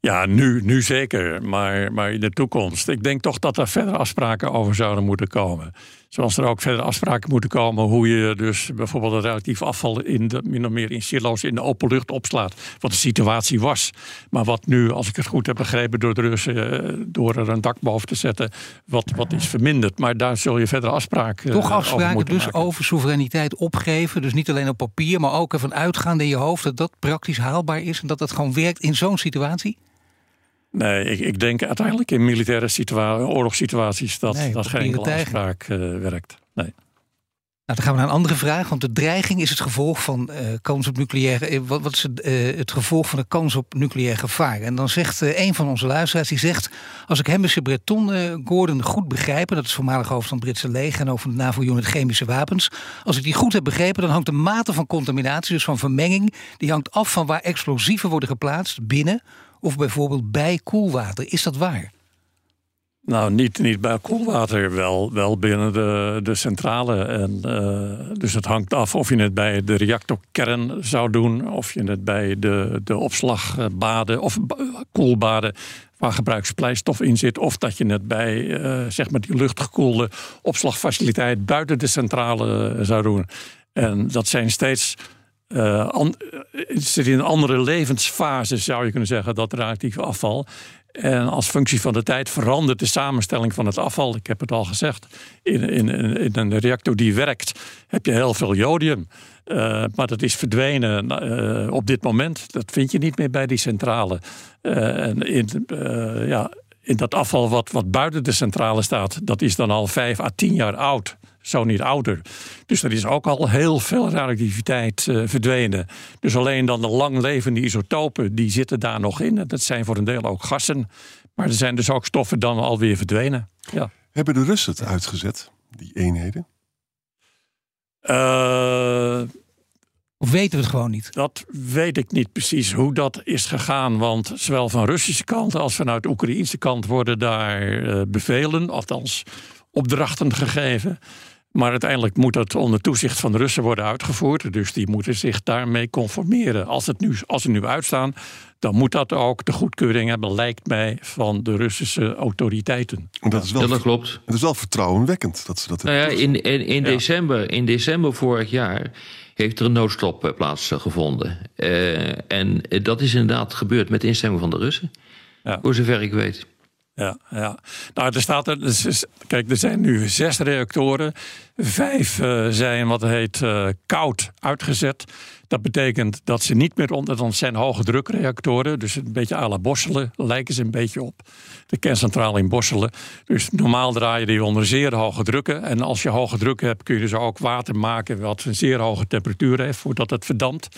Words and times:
Ja, 0.00 0.26
nu, 0.26 0.62
nu 0.62 0.82
zeker, 0.82 1.42
maar, 1.42 1.92
maar 1.92 2.12
in 2.12 2.20
de 2.20 2.30
toekomst. 2.30 2.88
Ik 2.88 3.02
denk 3.02 3.20
toch 3.20 3.38
dat 3.38 3.56
er 3.56 3.68
verder 3.68 3.96
afspraken 3.96 4.52
over 4.52 4.74
zouden 4.74 5.04
moeten 5.04 5.28
komen. 5.28 5.72
Zoals 6.12 6.36
er 6.36 6.44
ook 6.44 6.60
verder 6.60 6.82
afspraken 6.82 7.30
moeten 7.30 7.50
komen 7.50 7.84
hoe 7.84 8.08
je 8.08 8.34
dus 8.34 8.70
bijvoorbeeld 8.74 9.12
het 9.12 9.24
relatief 9.24 9.62
afval 9.62 10.00
in 10.00 10.28
de, 10.28 10.42
min 10.44 10.66
of 10.66 10.72
meer 10.72 10.90
in 10.90 11.02
silo's 11.02 11.42
in 11.42 11.54
de 11.54 11.62
open 11.62 11.88
lucht 11.88 12.10
opslaat. 12.10 12.54
Wat 12.78 12.90
de 12.90 12.96
situatie 12.96 13.60
was. 13.60 13.90
Maar 14.30 14.44
wat 14.44 14.66
nu, 14.66 14.90
als 14.90 15.08
ik 15.08 15.16
het 15.16 15.26
goed 15.26 15.46
heb 15.46 15.56
begrepen, 15.56 16.00
door 16.00 16.14
de 16.14 16.20
Russen, 16.20 16.84
eh, 16.84 16.94
door 17.06 17.36
er 17.36 17.48
een 17.48 17.60
dak 17.60 17.76
boven 17.80 18.08
te 18.08 18.14
zetten, 18.14 18.50
wat, 18.84 19.12
wat 19.16 19.32
is 19.32 19.46
verminderd. 19.46 19.98
Maar 19.98 20.16
daar 20.16 20.36
zul 20.36 20.58
je 20.58 20.66
verder 20.66 20.90
afspraken 20.90 21.50
Toch 21.50 21.70
afspraken 21.70 22.14
over 22.16 22.24
dus 22.28 22.44
maken. 22.44 22.60
over 22.60 22.84
soevereiniteit 22.84 23.56
opgeven. 23.56 24.22
Dus 24.22 24.32
niet 24.32 24.50
alleen 24.50 24.68
op 24.68 24.76
papier, 24.76 25.20
maar 25.20 25.32
ook 25.32 25.52
ervan 25.52 25.74
uitgaande 25.74 26.22
in 26.22 26.28
je 26.28 26.36
hoofd 26.36 26.64
dat 26.64 26.76
dat 26.76 26.92
praktisch 26.98 27.38
haalbaar 27.38 27.82
is 27.82 28.00
en 28.00 28.06
dat 28.06 28.18
dat 28.18 28.32
gewoon 28.32 28.52
werkt 28.52 28.80
in 28.80 28.94
zo'n 28.94 29.18
situatie? 29.18 29.76
Nee, 30.72 31.04
ik, 31.04 31.20
ik 31.20 31.38
denk 31.38 31.62
uiteindelijk 31.62 32.10
in 32.10 32.24
militaire 32.24 32.68
situa 32.68 33.16
oorlogssituaties 33.16 34.18
dat, 34.18 34.34
Nee, 34.34 34.52
dat 34.52 34.66
geen 34.66 34.98
afspraak 34.98 35.62
eh, 35.62 35.78
werkt. 35.78 36.36
Nee. 36.54 36.74
Nou, 37.66 37.78
dan 37.78 37.86
gaan 37.86 37.92
we 37.92 38.00
naar 38.00 38.08
een 38.08 38.14
andere 38.14 38.34
vraag. 38.34 38.68
Want 38.68 38.80
de 38.80 38.92
dreiging 38.92 39.40
is 39.40 39.50
het 39.50 39.60
gevolg 39.60 40.02
van 40.02 40.30
eh, 40.30 40.46
kans 40.62 40.86
op 40.86 40.96
nucleaire. 40.96 41.46
eh, 41.46 41.60
wat, 41.64 41.82
wat 41.82 41.92
is 41.92 42.02
het, 42.02 42.24
het 42.56 42.72
gevolg 42.72 43.08
van 43.08 43.18
de 43.18 43.24
kans 43.28 43.56
op 43.56 43.74
nucleair 43.74 44.18
gevaar? 44.18 44.60
En 44.60 44.74
dan 44.74 44.88
zegt 44.88 45.20
een 45.20 45.54
van 45.54 45.68
onze 45.68 45.86
luisteraars: 45.86 46.28
die 46.28 46.38
zegt. 46.38 46.70
Als 47.06 47.18
ik 47.18 47.26
Hemmische 47.26 47.62
Breton 47.62 48.10
Gordon 48.44 48.82
goed 48.82 49.08
begrijp. 49.08 49.48
dat 49.48 49.64
is 49.64 49.72
voormalig 49.72 50.08
hoofd 50.08 50.28
van 50.28 50.36
het 50.36 50.46
Britse 50.46 50.68
leger. 50.68 51.00
en 51.00 51.10
over 51.10 51.28
de 51.30 51.36
NAVO-unit 51.36 51.84
chemische 51.84 52.24
wapens. 52.24 52.70
Als 53.04 53.16
ik 53.16 53.22
die 53.22 53.34
goed 53.34 53.52
heb 53.52 53.64
begrepen, 53.64 54.02
dan 54.02 54.10
hangt 54.10 54.26
de 54.26 54.32
mate 54.32 54.72
van 54.72 54.86
contaminatie, 54.86 55.54
dus 55.54 55.64
van 55.64 55.78
vermenging. 55.78 56.34
die 56.56 56.70
hangt 56.70 56.90
af 56.90 57.12
van 57.12 57.26
waar 57.26 57.40
explosieven 57.40 58.10
worden 58.10 58.28
geplaatst 58.28 58.86
binnen. 58.86 59.22
Of 59.62 59.76
bijvoorbeeld 59.76 60.30
bij 60.30 60.60
koelwater. 60.62 61.32
Is 61.32 61.42
dat 61.42 61.56
waar? 61.56 61.90
Nou, 63.04 63.32
niet, 63.32 63.58
niet 63.58 63.80
bij 63.80 63.98
koelwater, 63.98 64.74
wel, 64.74 65.12
wel 65.12 65.38
binnen 65.38 65.72
de, 65.72 66.20
de 66.22 66.34
centrale. 66.34 67.02
En, 67.04 67.38
eh, 67.42 68.14
dus 68.16 68.34
het 68.34 68.44
hangt 68.44 68.74
af 68.74 68.94
of 68.94 69.08
je 69.08 69.16
het 69.16 69.34
bij 69.34 69.64
de 69.64 69.74
reactorkern 69.74 70.84
zou 70.84 71.10
doen, 71.10 71.50
of 71.50 71.74
je 71.74 71.82
het 71.82 72.04
bij 72.04 72.38
de, 72.38 72.80
de 72.84 72.96
opslagbaden 72.96 74.20
of 74.20 74.38
ba- 74.40 74.84
koelbaden 74.92 75.54
waar 75.98 76.12
gebruikspleistof 76.12 77.00
in 77.00 77.16
zit, 77.16 77.38
of 77.38 77.58
dat 77.58 77.78
je 77.78 77.86
het 77.86 78.08
bij 78.08 78.60
eh, 78.60 78.86
zeg 78.88 79.10
maar 79.10 79.20
die 79.20 79.36
luchtgekoelde 79.36 80.10
opslagfaciliteit 80.42 81.46
buiten 81.46 81.78
de 81.78 81.86
centrale 81.86 82.78
zou 82.80 83.02
doen. 83.02 83.26
En 83.72 84.08
dat 84.08 84.26
zijn 84.26 84.50
steeds. 84.50 84.96
Het 86.50 86.84
zit 86.84 87.06
in 87.06 87.12
een 87.12 87.20
andere 87.20 87.60
levensfase, 87.60 88.56
zou 88.56 88.84
je 88.84 88.90
kunnen 88.90 89.08
zeggen, 89.08 89.34
dat 89.34 89.52
radioactieve 89.52 90.02
afval. 90.02 90.46
En 90.92 91.28
als 91.28 91.48
functie 91.48 91.80
van 91.80 91.92
de 91.92 92.02
tijd 92.02 92.30
verandert 92.30 92.78
de 92.78 92.86
samenstelling 92.86 93.54
van 93.54 93.66
het 93.66 93.78
afval. 93.78 94.16
Ik 94.16 94.26
heb 94.26 94.40
het 94.40 94.52
al 94.52 94.64
gezegd. 94.64 95.06
In, 95.42 95.68
in, 95.68 95.88
in 96.16 96.30
een 96.32 96.58
reactor 96.58 96.96
die 96.96 97.14
werkt, 97.14 97.60
heb 97.86 98.06
je 98.06 98.12
heel 98.12 98.34
veel 98.34 98.54
jodium. 98.54 99.08
Eh, 99.44 99.84
maar 99.94 100.06
dat 100.06 100.22
is 100.22 100.36
verdwenen 100.36 101.70
op 101.70 101.86
dit 101.86 102.02
moment. 102.02 102.52
Dat 102.52 102.70
vind 102.70 102.92
je 102.92 102.98
niet 102.98 103.18
meer 103.18 103.30
bij 103.30 103.46
die 103.46 103.58
centrale. 103.58 104.20
En 104.60 105.20
in, 105.20 105.66
ja, 106.26 106.50
in 106.80 106.96
dat 106.96 107.14
afval 107.14 107.48
wat, 107.48 107.70
wat 107.70 107.90
buiten 107.90 108.24
de 108.24 108.32
centrale 108.32 108.82
staat, 108.82 109.26
dat 109.26 109.42
is 109.42 109.56
dan 109.56 109.70
al 109.70 109.86
vijf 109.86 110.20
à 110.20 110.30
tien 110.34 110.54
jaar 110.54 110.76
oud. 110.76 111.16
Zo 111.42 111.64
niet 111.64 111.80
ouder. 111.80 112.20
Dus 112.66 112.82
er 112.82 112.92
is 112.92 113.04
ook 113.04 113.26
al 113.26 113.48
heel 113.48 113.78
veel 113.78 114.10
radioactiviteit 114.10 115.08
eh, 115.08 115.22
verdwenen. 115.26 115.86
Dus 116.20 116.36
alleen 116.36 116.66
dan 116.66 116.80
de 116.80 116.88
langlevende 116.88 117.60
isotopen, 117.60 118.34
die 118.34 118.50
zitten 118.50 118.80
daar 118.80 119.00
nog 119.00 119.20
in. 119.20 119.34
Dat 119.46 119.60
zijn 119.60 119.84
voor 119.84 119.96
een 119.96 120.04
deel 120.04 120.22
ook 120.22 120.42
gassen. 120.44 120.88
Maar 121.34 121.46
er 121.46 121.52
zijn 121.52 121.74
dus 121.74 121.90
ook 121.90 122.04
stoffen 122.06 122.38
dan 122.38 122.58
alweer 122.58 122.96
verdwenen. 122.96 123.48
Ja. 123.72 123.90
Hebben 124.10 124.34
de 124.34 124.44
Russen 124.44 124.72
het 124.72 124.84
uitgezet, 124.84 125.50
die 125.76 125.90
eenheden? 125.94 126.46
Eh, 128.00 129.22
Of 130.18 130.30
weten 130.30 130.50
we 130.50 130.56
het 130.56 130.66
gewoon 130.74 130.90
niet? 130.90 131.12
Dat 131.12 131.44
weet 131.48 131.98
ik 131.98 132.12
niet 132.12 132.32
precies 132.32 132.72
hoe 132.72 132.94
dat 132.94 133.20
is 133.24 133.46
gegaan. 133.46 133.98
Want 133.98 134.32
zowel 134.34 134.68
van 134.68 134.84
Russische 134.84 135.24
kant 135.24 135.54
als 135.54 135.74
vanuit 135.74 136.02
de 136.02 136.08
Oekraïnse 136.08 136.58
kant 136.58 136.86
worden 136.86 137.18
daar 137.18 137.82
eh, 137.82 138.02
bevelen, 138.08 138.70
althans 138.70 139.22
opdrachten 139.70 140.32
gegeven. 140.32 140.98
Maar 141.52 141.70
uiteindelijk 141.70 142.16
moet 142.16 142.32
dat 142.32 142.54
onder 142.54 142.80
toezicht 142.80 143.20
van 143.20 143.32
de 143.32 143.38
Russen 143.38 143.62
worden 143.62 143.84
uitgevoerd. 143.84 144.52
Dus 144.52 144.72
die 144.72 144.88
moeten 144.90 145.14
zich 145.14 145.42
daarmee 145.42 145.90
conformeren. 145.90 146.66
Als, 146.66 146.86
het 146.86 147.00
nu, 147.00 147.14
als 147.26 147.42
ze 147.42 147.50
nu 147.50 147.64
uitstaan, 147.66 148.14
dan 148.58 148.74
moet 148.74 148.92
dat 148.92 149.12
ook 149.12 149.44
de 149.44 149.52
goedkeuring 149.52 150.08
hebben, 150.08 150.34
lijkt 150.34 150.66
mij, 150.66 150.98
van 151.00 151.42
de 151.42 151.56
Russische 151.56 152.14
autoriteiten. 152.14 153.10
En 153.20 153.30
dat, 153.30 153.44
is 153.44 153.52
wel, 153.52 153.62
Ja, 153.62 153.68
dat 153.68 153.80
klopt. 153.82 154.20
het 154.26 154.34
is 154.34 154.40
wel 154.40 154.54
vertrouwenwekkend 154.54 155.46
dat 155.46 155.58
ze 155.58 155.68
dat 155.68 155.82
Nou 155.82 155.96
ja, 155.96 156.02
hebben. 156.02 156.20
in, 156.20 156.42
in, 156.42 156.60
in, 156.66 156.74
Ja. 156.84 156.88
december, 156.90 157.50
in 157.50 157.66
december 157.66 158.14
vorig 158.14 158.50
jaar 158.50 158.90
heeft 159.34 159.60
er 159.60 159.66
een 159.66 159.72
noodstop 159.72 160.24
eh, 160.24 160.32
plaatsgevonden. 160.36 161.38
Eh 161.56 162.08
en 162.32 162.60
eh, 162.68 162.82
dat 162.84 163.00
is 163.00 163.14
inderdaad 163.14 163.54
gebeurd 163.54 163.88
met 163.88 164.04
instemming 164.04 164.40
van 164.40 164.50
de 164.50 164.56
Russen. 164.58 164.90
Ja. 165.44 165.58
Voor 165.62 165.74
zover 165.74 166.02
ik 166.02 166.12
weet. 166.12 166.46
Ja, 166.94 167.18
ja. 167.30 167.58
Nou, 167.94 168.14
er 168.14 168.20
staat 168.20 168.48
er. 168.48 168.60
dus 168.60 169.04
Kijk, 169.26 169.50
er 169.50 169.56
zijn 169.56 169.80
nu 169.80 170.08
zes 170.08 170.38
reactoren. 170.38 171.12
Vijf 171.56 172.20
eh, 172.20 172.46
zijn 172.48 172.86
wat 172.86 173.02
heet 173.02 173.42
eh, 173.42 173.68
koud 173.86 174.30
uitgezet. 174.38 175.04
Dat 175.46 175.62
betekent 175.62 176.20
dat 176.24 176.42
ze 176.42 176.54
niet 176.54 176.76
meer 176.76 176.90
onder. 176.90 177.16
Dan 177.16 177.32
zijn 177.32 177.54
hoge 177.54 177.84
drukreactoren. 177.84 178.78
Dus 178.78 178.96
een 178.96 179.12
beetje 179.12 179.36
à 179.36 179.48
la 179.48 179.58
Borselen 179.58 180.10
lijken 180.16 180.54
ze 180.54 180.62
een 180.62 180.70
beetje 180.70 181.02
op. 181.02 181.20
De 181.66 181.78
kerncentrale 181.78 182.38
in 182.38 182.48
Borselen. 182.48 182.90
Dus 183.24 183.50
normaal 183.50 183.92
draaien 183.92 184.26
die 184.26 184.44
onder 184.44 184.66
zeer 184.66 184.94
hoge 184.94 185.22
drukken. 185.22 185.62
En 185.62 185.80
als 185.80 186.02
je 186.02 186.08
hoge 186.08 186.38
druk 186.38 186.60
hebt, 186.60 186.82
kun 186.82 186.94
je 186.94 187.00
dus 187.00 187.14
ook 187.14 187.38
water 187.38 187.76
maken. 187.76 188.20
wat 188.20 188.44
een 188.44 188.54
zeer 188.54 188.80
hoge 188.80 189.06
temperatuur 189.06 189.60
heeft 189.60 189.78
voordat 189.78 190.10
het 190.10 190.24
verdampt. 190.24 190.68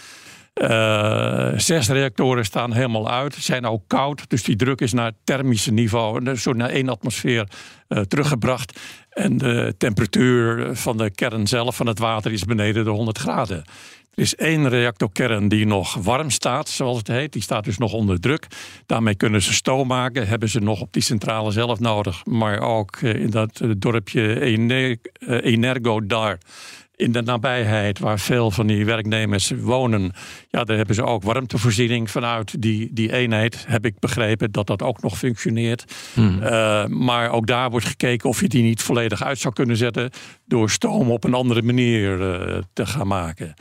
Eh, 0.54 1.52
zes 1.56 1.88
reactoren 1.88 2.44
staan 2.44 2.72
helemaal 2.72 3.10
uit, 3.10 3.34
zijn 3.34 3.66
ook 3.66 3.82
koud. 3.86 4.30
Dus 4.30 4.42
die 4.42 4.56
druk 4.56 4.80
is 4.80 4.92
naar 4.92 5.06
het 5.06 5.14
thermische 5.24 5.72
niveau, 5.72 6.24
en 6.24 6.38
zo 6.38 6.52
naar 6.52 6.70
één 6.70 6.88
atmosfeer 6.88 7.48
eh, 7.88 8.00
teruggebracht. 8.00 8.80
En 9.10 9.38
de 9.38 9.74
temperatuur 9.78 10.76
van 10.76 10.96
de 10.96 11.10
kern 11.10 11.46
zelf, 11.46 11.76
van 11.76 11.86
het 11.86 11.98
water, 11.98 12.32
is 12.32 12.44
beneden 12.44 12.84
de 12.84 12.90
100 12.90 13.18
graden. 13.18 13.64
Er 14.14 14.22
is 14.22 14.34
één 14.34 14.68
reactorkern 14.68 15.48
die 15.48 15.66
nog 15.66 15.94
warm 15.94 16.30
staat, 16.30 16.68
zoals 16.68 16.98
het 16.98 17.08
heet. 17.08 17.32
Die 17.32 17.42
staat 17.42 17.64
dus 17.64 17.78
nog 17.78 17.92
onder 17.92 18.20
druk. 18.20 18.46
Daarmee 18.86 19.14
kunnen 19.14 19.42
ze 19.42 19.52
stoom 19.52 19.86
maken. 19.86 20.28
Hebben 20.28 20.48
ze 20.48 20.60
nog 20.60 20.80
op 20.80 20.92
die 20.92 21.02
centrale 21.02 21.50
zelf 21.50 21.80
nodig. 21.80 22.24
Maar 22.24 22.60
ook 22.60 22.96
eh, 22.96 23.14
in 23.14 23.30
dat 23.30 23.60
eh, 23.60 23.70
dorpje 23.78 24.40
Ener- 24.40 24.98
eh, 25.12 25.44
Energo 25.44 26.06
daar 26.06 26.38
in 26.96 27.12
de 27.12 27.22
nabijheid 27.22 27.98
waar 27.98 28.18
veel 28.18 28.50
van 28.50 28.66
die 28.66 28.84
werknemers 28.84 29.50
wonen, 29.60 30.12
ja, 30.48 30.64
daar 30.64 30.76
hebben 30.76 30.94
ze 30.94 31.04
ook 31.04 31.22
warmtevoorziening 31.22 32.10
vanuit 32.10 32.62
die, 32.62 32.90
die 32.92 33.12
eenheid. 33.12 33.64
Heb 33.68 33.84
ik 33.84 33.98
begrepen 33.98 34.52
dat 34.52 34.66
dat 34.66 34.82
ook 34.82 35.02
nog 35.02 35.18
functioneert. 35.18 35.84
Eh, 36.14 36.86
maar 36.86 37.30
ook 37.30 37.46
daar 37.46 37.70
wordt 37.70 37.86
gekeken 37.86 38.28
of 38.28 38.40
je 38.40 38.48
die 38.48 38.62
niet 38.62 38.82
volledig 38.82 39.22
uit 39.22 39.38
zou 39.38 39.54
kunnen 39.54 39.76
zetten 39.76 40.10
door 40.44 40.70
stoom 40.70 41.10
op 41.10 41.24
een 41.24 41.34
andere 41.34 41.62
manier 41.62 42.32
eh, 42.32 42.62
te 42.72 42.86
gaan 42.86 43.06
maken. 43.06 43.54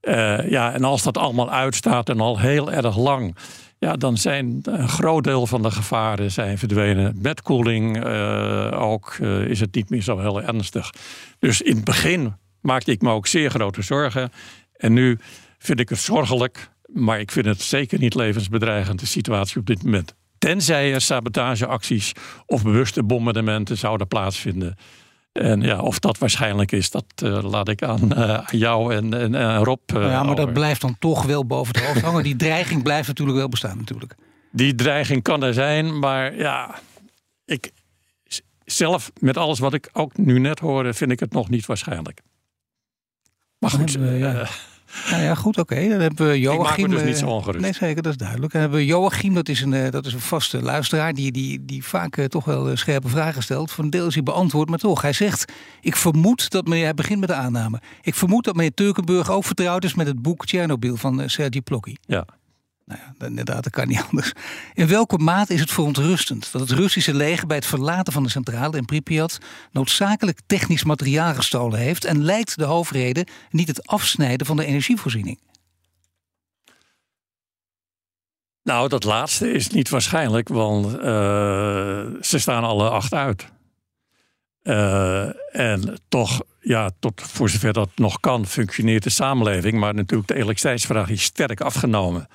Eh, 0.00 0.50
ja, 0.50 0.72
en 0.72 0.84
als 0.84 1.02
dat 1.02 1.18
allemaal 1.18 1.50
uitstaat 1.50 2.08
en 2.08 2.20
al 2.20 2.38
heel 2.38 2.72
erg 2.72 2.96
lang. 2.96 3.36
ja, 3.78 3.96
dan 3.96 4.16
zijn 4.16 4.58
een 4.62 4.88
groot 4.88 5.24
deel 5.24 5.46
van 5.46 5.62
de 5.62 5.70
gevaren 5.70 6.30
zijn 6.30 6.58
verdwenen. 6.58 7.18
Met 7.22 7.42
koeling 7.42 8.04
ook 8.74 9.18
is 9.46 9.60
het 9.60 9.74
niet 9.74 9.90
meer 9.90 10.02
zo 10.02 10.18
heel 10.18 10.42
ernstig. 10.42 10.90
Dus 11.38 11.62
in 11.62 11.76
het 11.76 11.84
begin 11.84 12.34
maakte 12.60 12.90
ik 12.90 13.02
me 13.02 13.10
ook 13.10 13.26
zeer 13.26 13.50
grote 13.50 13.82
zorgen. 13.82 14.32
En 14.76 14.92
nu 14.92 15.18
vind 15.58 15.80
ik 15.80 15.88
het 15.88 15.98
zorgelijk, 15.98 16.70
maar 16.86 17.20
ik 17.20 17.30
vind 17.30 17.46
het 17.46 17.62
zeker 17.62 17.98
niet 17.98 18.14
levensbedreigend, 18.14 19.00
de 19.00 19.06
situatie 19.06 19.60
op 19.60 19.66
dit 19.66 19.84
moment. 19.84 20.14
Tenzij 20.38 20.92
er 20.92 21.00
sabotageacties 21.00 22.12
of 22.46 22.62
bewuste 22.62 23.02
bombardementen 23.02 23.78
zouden 23.78 24.08
plaatsvinden. 24.08 24.76
En 25.32 25.60
ja, 25.60 25.80
of 25.80 25.98
dat 25.98 26.18
waarschijnlijk 26.18 26.72
is, 26.72 26.90
dat 26.90 27.04
uh, 27.24 27.42
laat 27.42 27.68
ik 27.68 27.82
aan, 27.82 28.12
uh, 28.12 28.34
aan 28.34 28.58
jou 28.58 28.94
en, 28.94 29.14
en, 29.14 29.34
en 29.34 29.64
Rob. 29.64 29.80
Uh, 29.94 30.02
ja, 30.02 30.08
maar 30.08 30.22
over. 30.22 30.36
dat 30.36 30.52
blijft 30.52 30.80
dan 30.80 30.96
toch 30.98 31.24
wel 31.24 31.46
boven 31.46 31.74
het 31.74 31.86
hoofd 31.86 32.00
hangen. 32.00 32.22
Die 32.22 32.36
dreiging 32.36 32.82
blijft 32.82 33.08
natuurlijk 33.08 33.38
wel 33.38 33.48
bestaan, 33.48 33.76
natuurlijk. 33.76 34.14
Die 34.52 34.74
dreiging 34.74 35.22
kan 35.22 35.42
er 35.42 35.54
zijn, 35.54 35.98
maar 35.98 36.36
ja, 36.36 36.80
ik 37.44 37.70
zelf 38.64 39.12
met 39.20 39.36
alles 39.36 39.58
wat 39.58 39.74
ik 39.74 39.88
ook 39.92 40.16
nu 40.16 40.38
net 40.38 40.58
hoorde, 40.58 40.94
vind 40.94 41.10
ik 41.10 41.20
het 41.20 41.32
nog 41.32 41.48
niet 41.48 41.66
waarschijnlijk. 41.66 42.20
Maar 43.60 43.70
goed, 43.70 43.92
we, 43.92 44.06
ja. 44.06 44.48
Nou 45.10 45.22
ja, 45.22 45.34
goed, 45.34 45.58
oké. 45.58 45.74
Okay. 45.74 45.88
Dan 45.88 46.00
hebben 46.00 46.28
we 46.28 46.40
Joachim. 46.40 46.60
Ik 46.60 46.68
maak 46.68 46.78
me 46.78 46.94
dus 46.94 47.02
niet 47.02 47.18
zo 47.18 47.26
ongerust. 47.26 47.60
Nee, 47.60 47.72
zeker, 47.72 48.02
dat 48.02 48.12
is 48.12 48.18
duidelijk. 48.18 48.52
Dan 48.52 48.60
hebben 48.60 48.78
we 48.78 48.86
Joachim, 48.86 49.34
dat 49.34 49.48
is 49.48 49.60
een, 49.60 49.90
dat 49.90 50.06
is 50.06 50.12
een 50.12 50.20
vaste 50.20 50.62
luisteraar... 50.62 51.14
die, 51.14 51.32
die, 51.32 51.64
die 51.64 51.84
vaak 51.84 52.16
uh, 52.16 52.24
toch 52.24 52.44
wel 52.44 52.76
scherpe 52.76 53.08
vragen 53.08 53.42
stelt. 53.42 53.70
Voor 53.70 53.84
een 53.84 53.90
deel 53.90 54.06
is 54.06 54.14
hij 54.14 54.22
beantwoord, 54.22 54.68
maar 54.68 54.78
toch. 54.78 55.02
Hij 55.02 55.12
zegt, 55.12 55.52
ik 55.80 55.96
vermoed 55.96 56.50
dat 56.50 56.66
meneer... 56.66 56.84
Hij 56.84 56.94
begint 56.94 57.20
met 57.20 57.28
de 57.28 57.34
aanname. 57.34 57.80
Ik 58.02 58.14
vermoed 58.14 58.44
dat 58.44 58.54
meneer 58.54 58.74
Turkenburg 58.74 59.30
ook 59.30 59.44
vertrouwd 59.44 59.84
is... 59.84 59.94
met 59.94 60.06
het 60.06 60.22
boek 60.22 60.46
Tsjernobyl 60.46 60.96
van 60.96 61.20
uh, 61.20 61.28
Sergi 61.28 61.60
Plokky. 61.60 61.94
Ja. 62.00 62.24
Nou 62.90 63.02
ja, 63.18 63.26
inderdaad, 63.26 63.62
dat 63.62 63.72
kan 63.72 63.88
niet 63.88 64.04
anders. 64.10 64.32
In 64.74 64.86
welke 64.86 65.18
mate 65.18 65.54
is 65.54 65.60
het 65.60 65.70
verontrustend 65.70 66.52
dat 66.52 66.60
het 66.60 66.70
Russische 66.70 67.14
leger 67.14 67.46
bij 67.46 67.56
het 67.56 67.66
verlaten 67.66 68.12
van 68.12 68.22
de 68.22 68.28
centrale 68.28 68.76
in 68.76 68.84
Pripyat 68.84 69.38
noodzakelijk 69.72 70.40
technisch 70.46 70.84
materiaal 70.84 71.34
gestolen 71.34 71.78
heeft 71.78 72.04
en 72.04 72.24
lijkt 72.24 72.58
de 72.58 72.64
hoofdreden 72.64 73.26
niet 73.50 73.68
het 73.68 73.86
afsnijden 73.86 74.46
van 74.46 74.56
de 74.56 74.64
energievoorziening? 74.64 75.38
Nou, 78.62 78.88
dat 78.88 79.04
laatste 79.04 79.52
is 79.52 79.68
niet 79.68 79.88
waarschijnlijk, 79.88 80.48
want 80.48 80.86
uh, 80.86 81.02
ze 82.20 82.38
staan 82.38 82.64
alle 82.64 82.90
acht 82.90 83.14
uit. 83.14 83.46
Uh, 84.62 85.56
en 85.56 86.00
toch, 86.08 86.42
ja, 86.60 86.90
tot 86.98 87.22
voor 87.22 87.48
zover 87.48 87.72
dat 87.72 87.90
nog 87.94 88.20
kan, 88.20 88.46
functioneert 88.46 89.02
de 89.02 89.10
samenleving. 89.10 89.78
Maar 89.78 89.94
natuurlijk, 89.94 90.28
de 90.28 90.34
elektriciteitsvraag 90.34 91.08
is 91.08 91.22
sterk 91.22 91.60
afgenomen. 91.60 92.28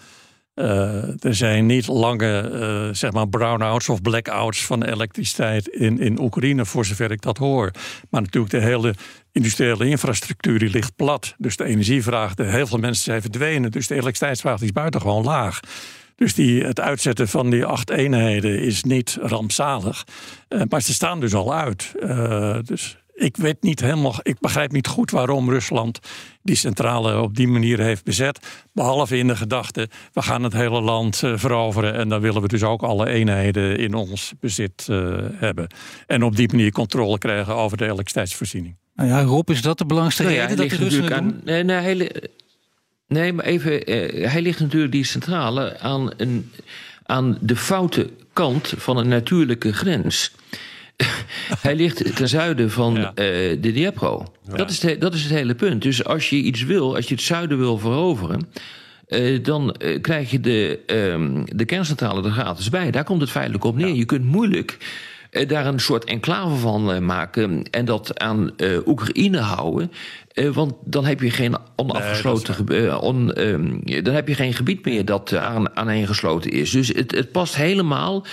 Uh, 0.56 1.24
er 1.24 1.36
zijn 1.36 1.66
niet 1.66 1.88
lange 1.88 2.52
uh, 2.54 2.94
zeg 2.94 3.12
maar 3.12 3.28
brownouts 3.28 3.90
of 3.90 4.02
blackouts 4.02 4.66
van 4.66 4.84
elektriciteit 4.84 5.68
in, 5.68 6.00
in 6.00 6.20
Oekraïne, 6.20 6.66
voor 6.66 6.86
zover 6.86 7.12
ik 7.12 7.22
dat 7.22 7.38
hoor. 7.38 7.72
Maar 8.10 8.22
natuurlijk, 8.22 8.54
de 8.54 8.62
hele 8.62 8.94
industriële 9.32 9.88
infrastructuur 9.88 10.60
die 10.60 10.70
ligt 10.70 10.96
plat. 10.96 11.36
Dus 11.38 11.58
de 11.58 11.64
energievraag, 11.64 12.34
de, 12.34 12.44
heel 12.44 12.68
veel 12.68 12.78
mensen 12.78 13.04
zijn 13.04 13.22
verdwenen. 13.22 13.72
Dus 13.72 13.88
de 13.88 13.94
elektriciteitsvraag 13.94 14.62
is 14.62 14.72
buitengewoon 14.72 15.24
laag. 15.24 15.60
Dus 16.16 16.34
die, 16.34 16.64
het 16.64 16.80
uitzetten 16.80 17.28
van 17.28 17.50
die 17.50 17.66
acht 17.66 17.90
eenheden 17.90 18.60
is 18.60 18.84
niet 18.84 19.18
rampzalig. 19.22 20.04
Uh, 20.50 20.62
maar 20.70 20.82
ze 20.82 20.94
staan 20.94 21.20
dus 21.20 21.34
al 21.34 21.54
uit. 21.54 21.92
dus 22.68 22.98
ik 23.16 23.38
weet 23.38 23.62
niet 23.62 23.80
helemaal, 23.80 24.16
ik 24.22 24.40
begrijp 24.40 24.72
niet 24.72 24.88
goed 24.88 25.12
waarom 25.12 25.50
Rusland 25.50 26.00
die 26.42 26.56
centrale 26.56 27.22
op 27.22 27.36
die 27.36 27.48
manier 27.48 27.80
heeft 27.80 28.04
bezet. 28.04 28.66
Behalve 28.74 29.18
in 29.18 29.28
de 29.28 29.36
gedachte, 29.36 29.90
we 30.14 30.22
gaan 30.22 30.44
het 30.44 30.54
hele 30.54 30.82
land 30.82 31.22
uh, 31.22 31.38
veroveren 31.38 31.94
en 31.94 32.10
dan 32.10 32.22
willen 32.22 32.42
we 32.42 32.48
dus 32.48 32.64
ook 32.64 32.84
alle 32.84 33.10
eenheden 33.10 33.78
in 33.78 33.94
ons 33.94 34.34
bezit 34.40 34.88
uh, 34.90 35.16
hebben. 35.34 35.68
En 36.08 36.24
op 36.24 36.36
die 36.36 36.48
manier 36.52 36.72
controle 36.72 37.18
krijgen 37.18 37.56
over 37.56 37.78
de 37.78 37.84
elektriciteitsvoorziening. 37.84 38.76
Nou 38.96 39.10
ja, 39.10 39.22
Rob, 39.22 39.50
is 39.50 39.62
dat 39.62 39.78
de 39.78 39.86
belangrijkste 39.86 40.24
nou 40.24 40.36
ja, 40.36 40.46
reden 40.46 40.58
dat 40.58 40.70
de 40.70 40.84
Russen 40.84 41.04
het 41.04 41.14
doen? 41.14 41.18
Aan, 41.18 41.42
nee, 41.44 41.64
nee, 41.64 41.78
hij, 41.78 42.12
nee, 43.08 43.34
maar 43.34 43.46
even, 43.46 43.92
uh, 43.92 44.32
hij 44.32 44.42
ligt 44.42 44.60
natuurlijk 44.60 44.92
die 44.92 45.04
centrale 45.04 45.80
aan, 45.80 46.12
een, 46.18 46.52
aan 47.04 47.38
de 47.42 47.56
foute 47.56 48.10
kant 48.34 48.74
van 48.78 48.98
een 48.98 49.08
natuurlijke 49.08 49.74
grens. 49.74 50.32
hij 51.62 51.76
ligt 51.76 52.16
ten 52.16 52.30
zuiden 52.30 52.72
van 52.72 52.94
ja. 52.94 53.10
uh, 53.10 53.16
de 53.16 53.72
Dniepro. 53.72 54.26
Ja. 54.48 54.56
Dat, 54.56 54.70
is 54.70 54.80
de, 54.80 54.98
dat 54.98 55.14
is 55.14 55.24
het 55.24 55.32
hele 55.32 55.56
punt. 55.56 55.82
Dus 55.82 56.06
als 56.06 56.30
je 56.30 56.36
iets 56.36 56.64
wil, 56.64 56.96
als 56.96 57.08
je 57.08 57.14
het 57.14 57.24
zuiden 57.24 57.58
wil 57.58 57.78
veroveren. 57.78 58.48
Uh, 59.08 59.44
dan 59.44 59.76
uh, 59.80 60.02
krijg 60.02 60.32
je 60.32 60.40
de, 60.40 60.80
um, 60.88 61.44
de 61.46 61.66
kerncentrale 61.66 62.24
er 62.24 62.32
gratis 62.32 62.70
bij. 62.70 62.92
Daar 62.92 63.04
komt 63.04 63.22
het 63.22 63.30
feitelijk 63.30 63.64
op 63.64 63.76
neer. 63.76 63.88
Ja. 63.88 63.94
Je 63.94 64.06
kunt 64.06 64.26
moeilijk 64.26 64.78
daar 65.48 65.66
een 65.66 65.80
soort 65.80 66.04
enclave 66.04 66.56
van 66.56 67.06
maken 67.06 67.64
en 67.72 67.86
dat 67.86 68.20
aan 68.20 68.52
Oekraïne 68.86 69.38
houden. 69.38 69.92
want 70.54 70.74
dan 70.84 71.06
heb 71.06 71.22
je 71.22 71.30
geen 71.30 71.56
onafgesloten 71.76 72.66
nee, 72.66 73.00
on, 73.00 73.42
um, 73.42 73.82
dan 74.04 74.14
heb 74.14 74.28
je 74.28 74.36
geen 74.36 74.54
gebied 74.54 74.86
meer 74.86 75.06
dat 75.06 75.36
aan, 75.36 75.76
aaneengesloten 75.76 76.52
is. 76.52 76.72
Dus 76.72 76.88
het, 76.88 77.12
het 77.12 77.32
past 77.32 77.56
helemaal 77.56 78.26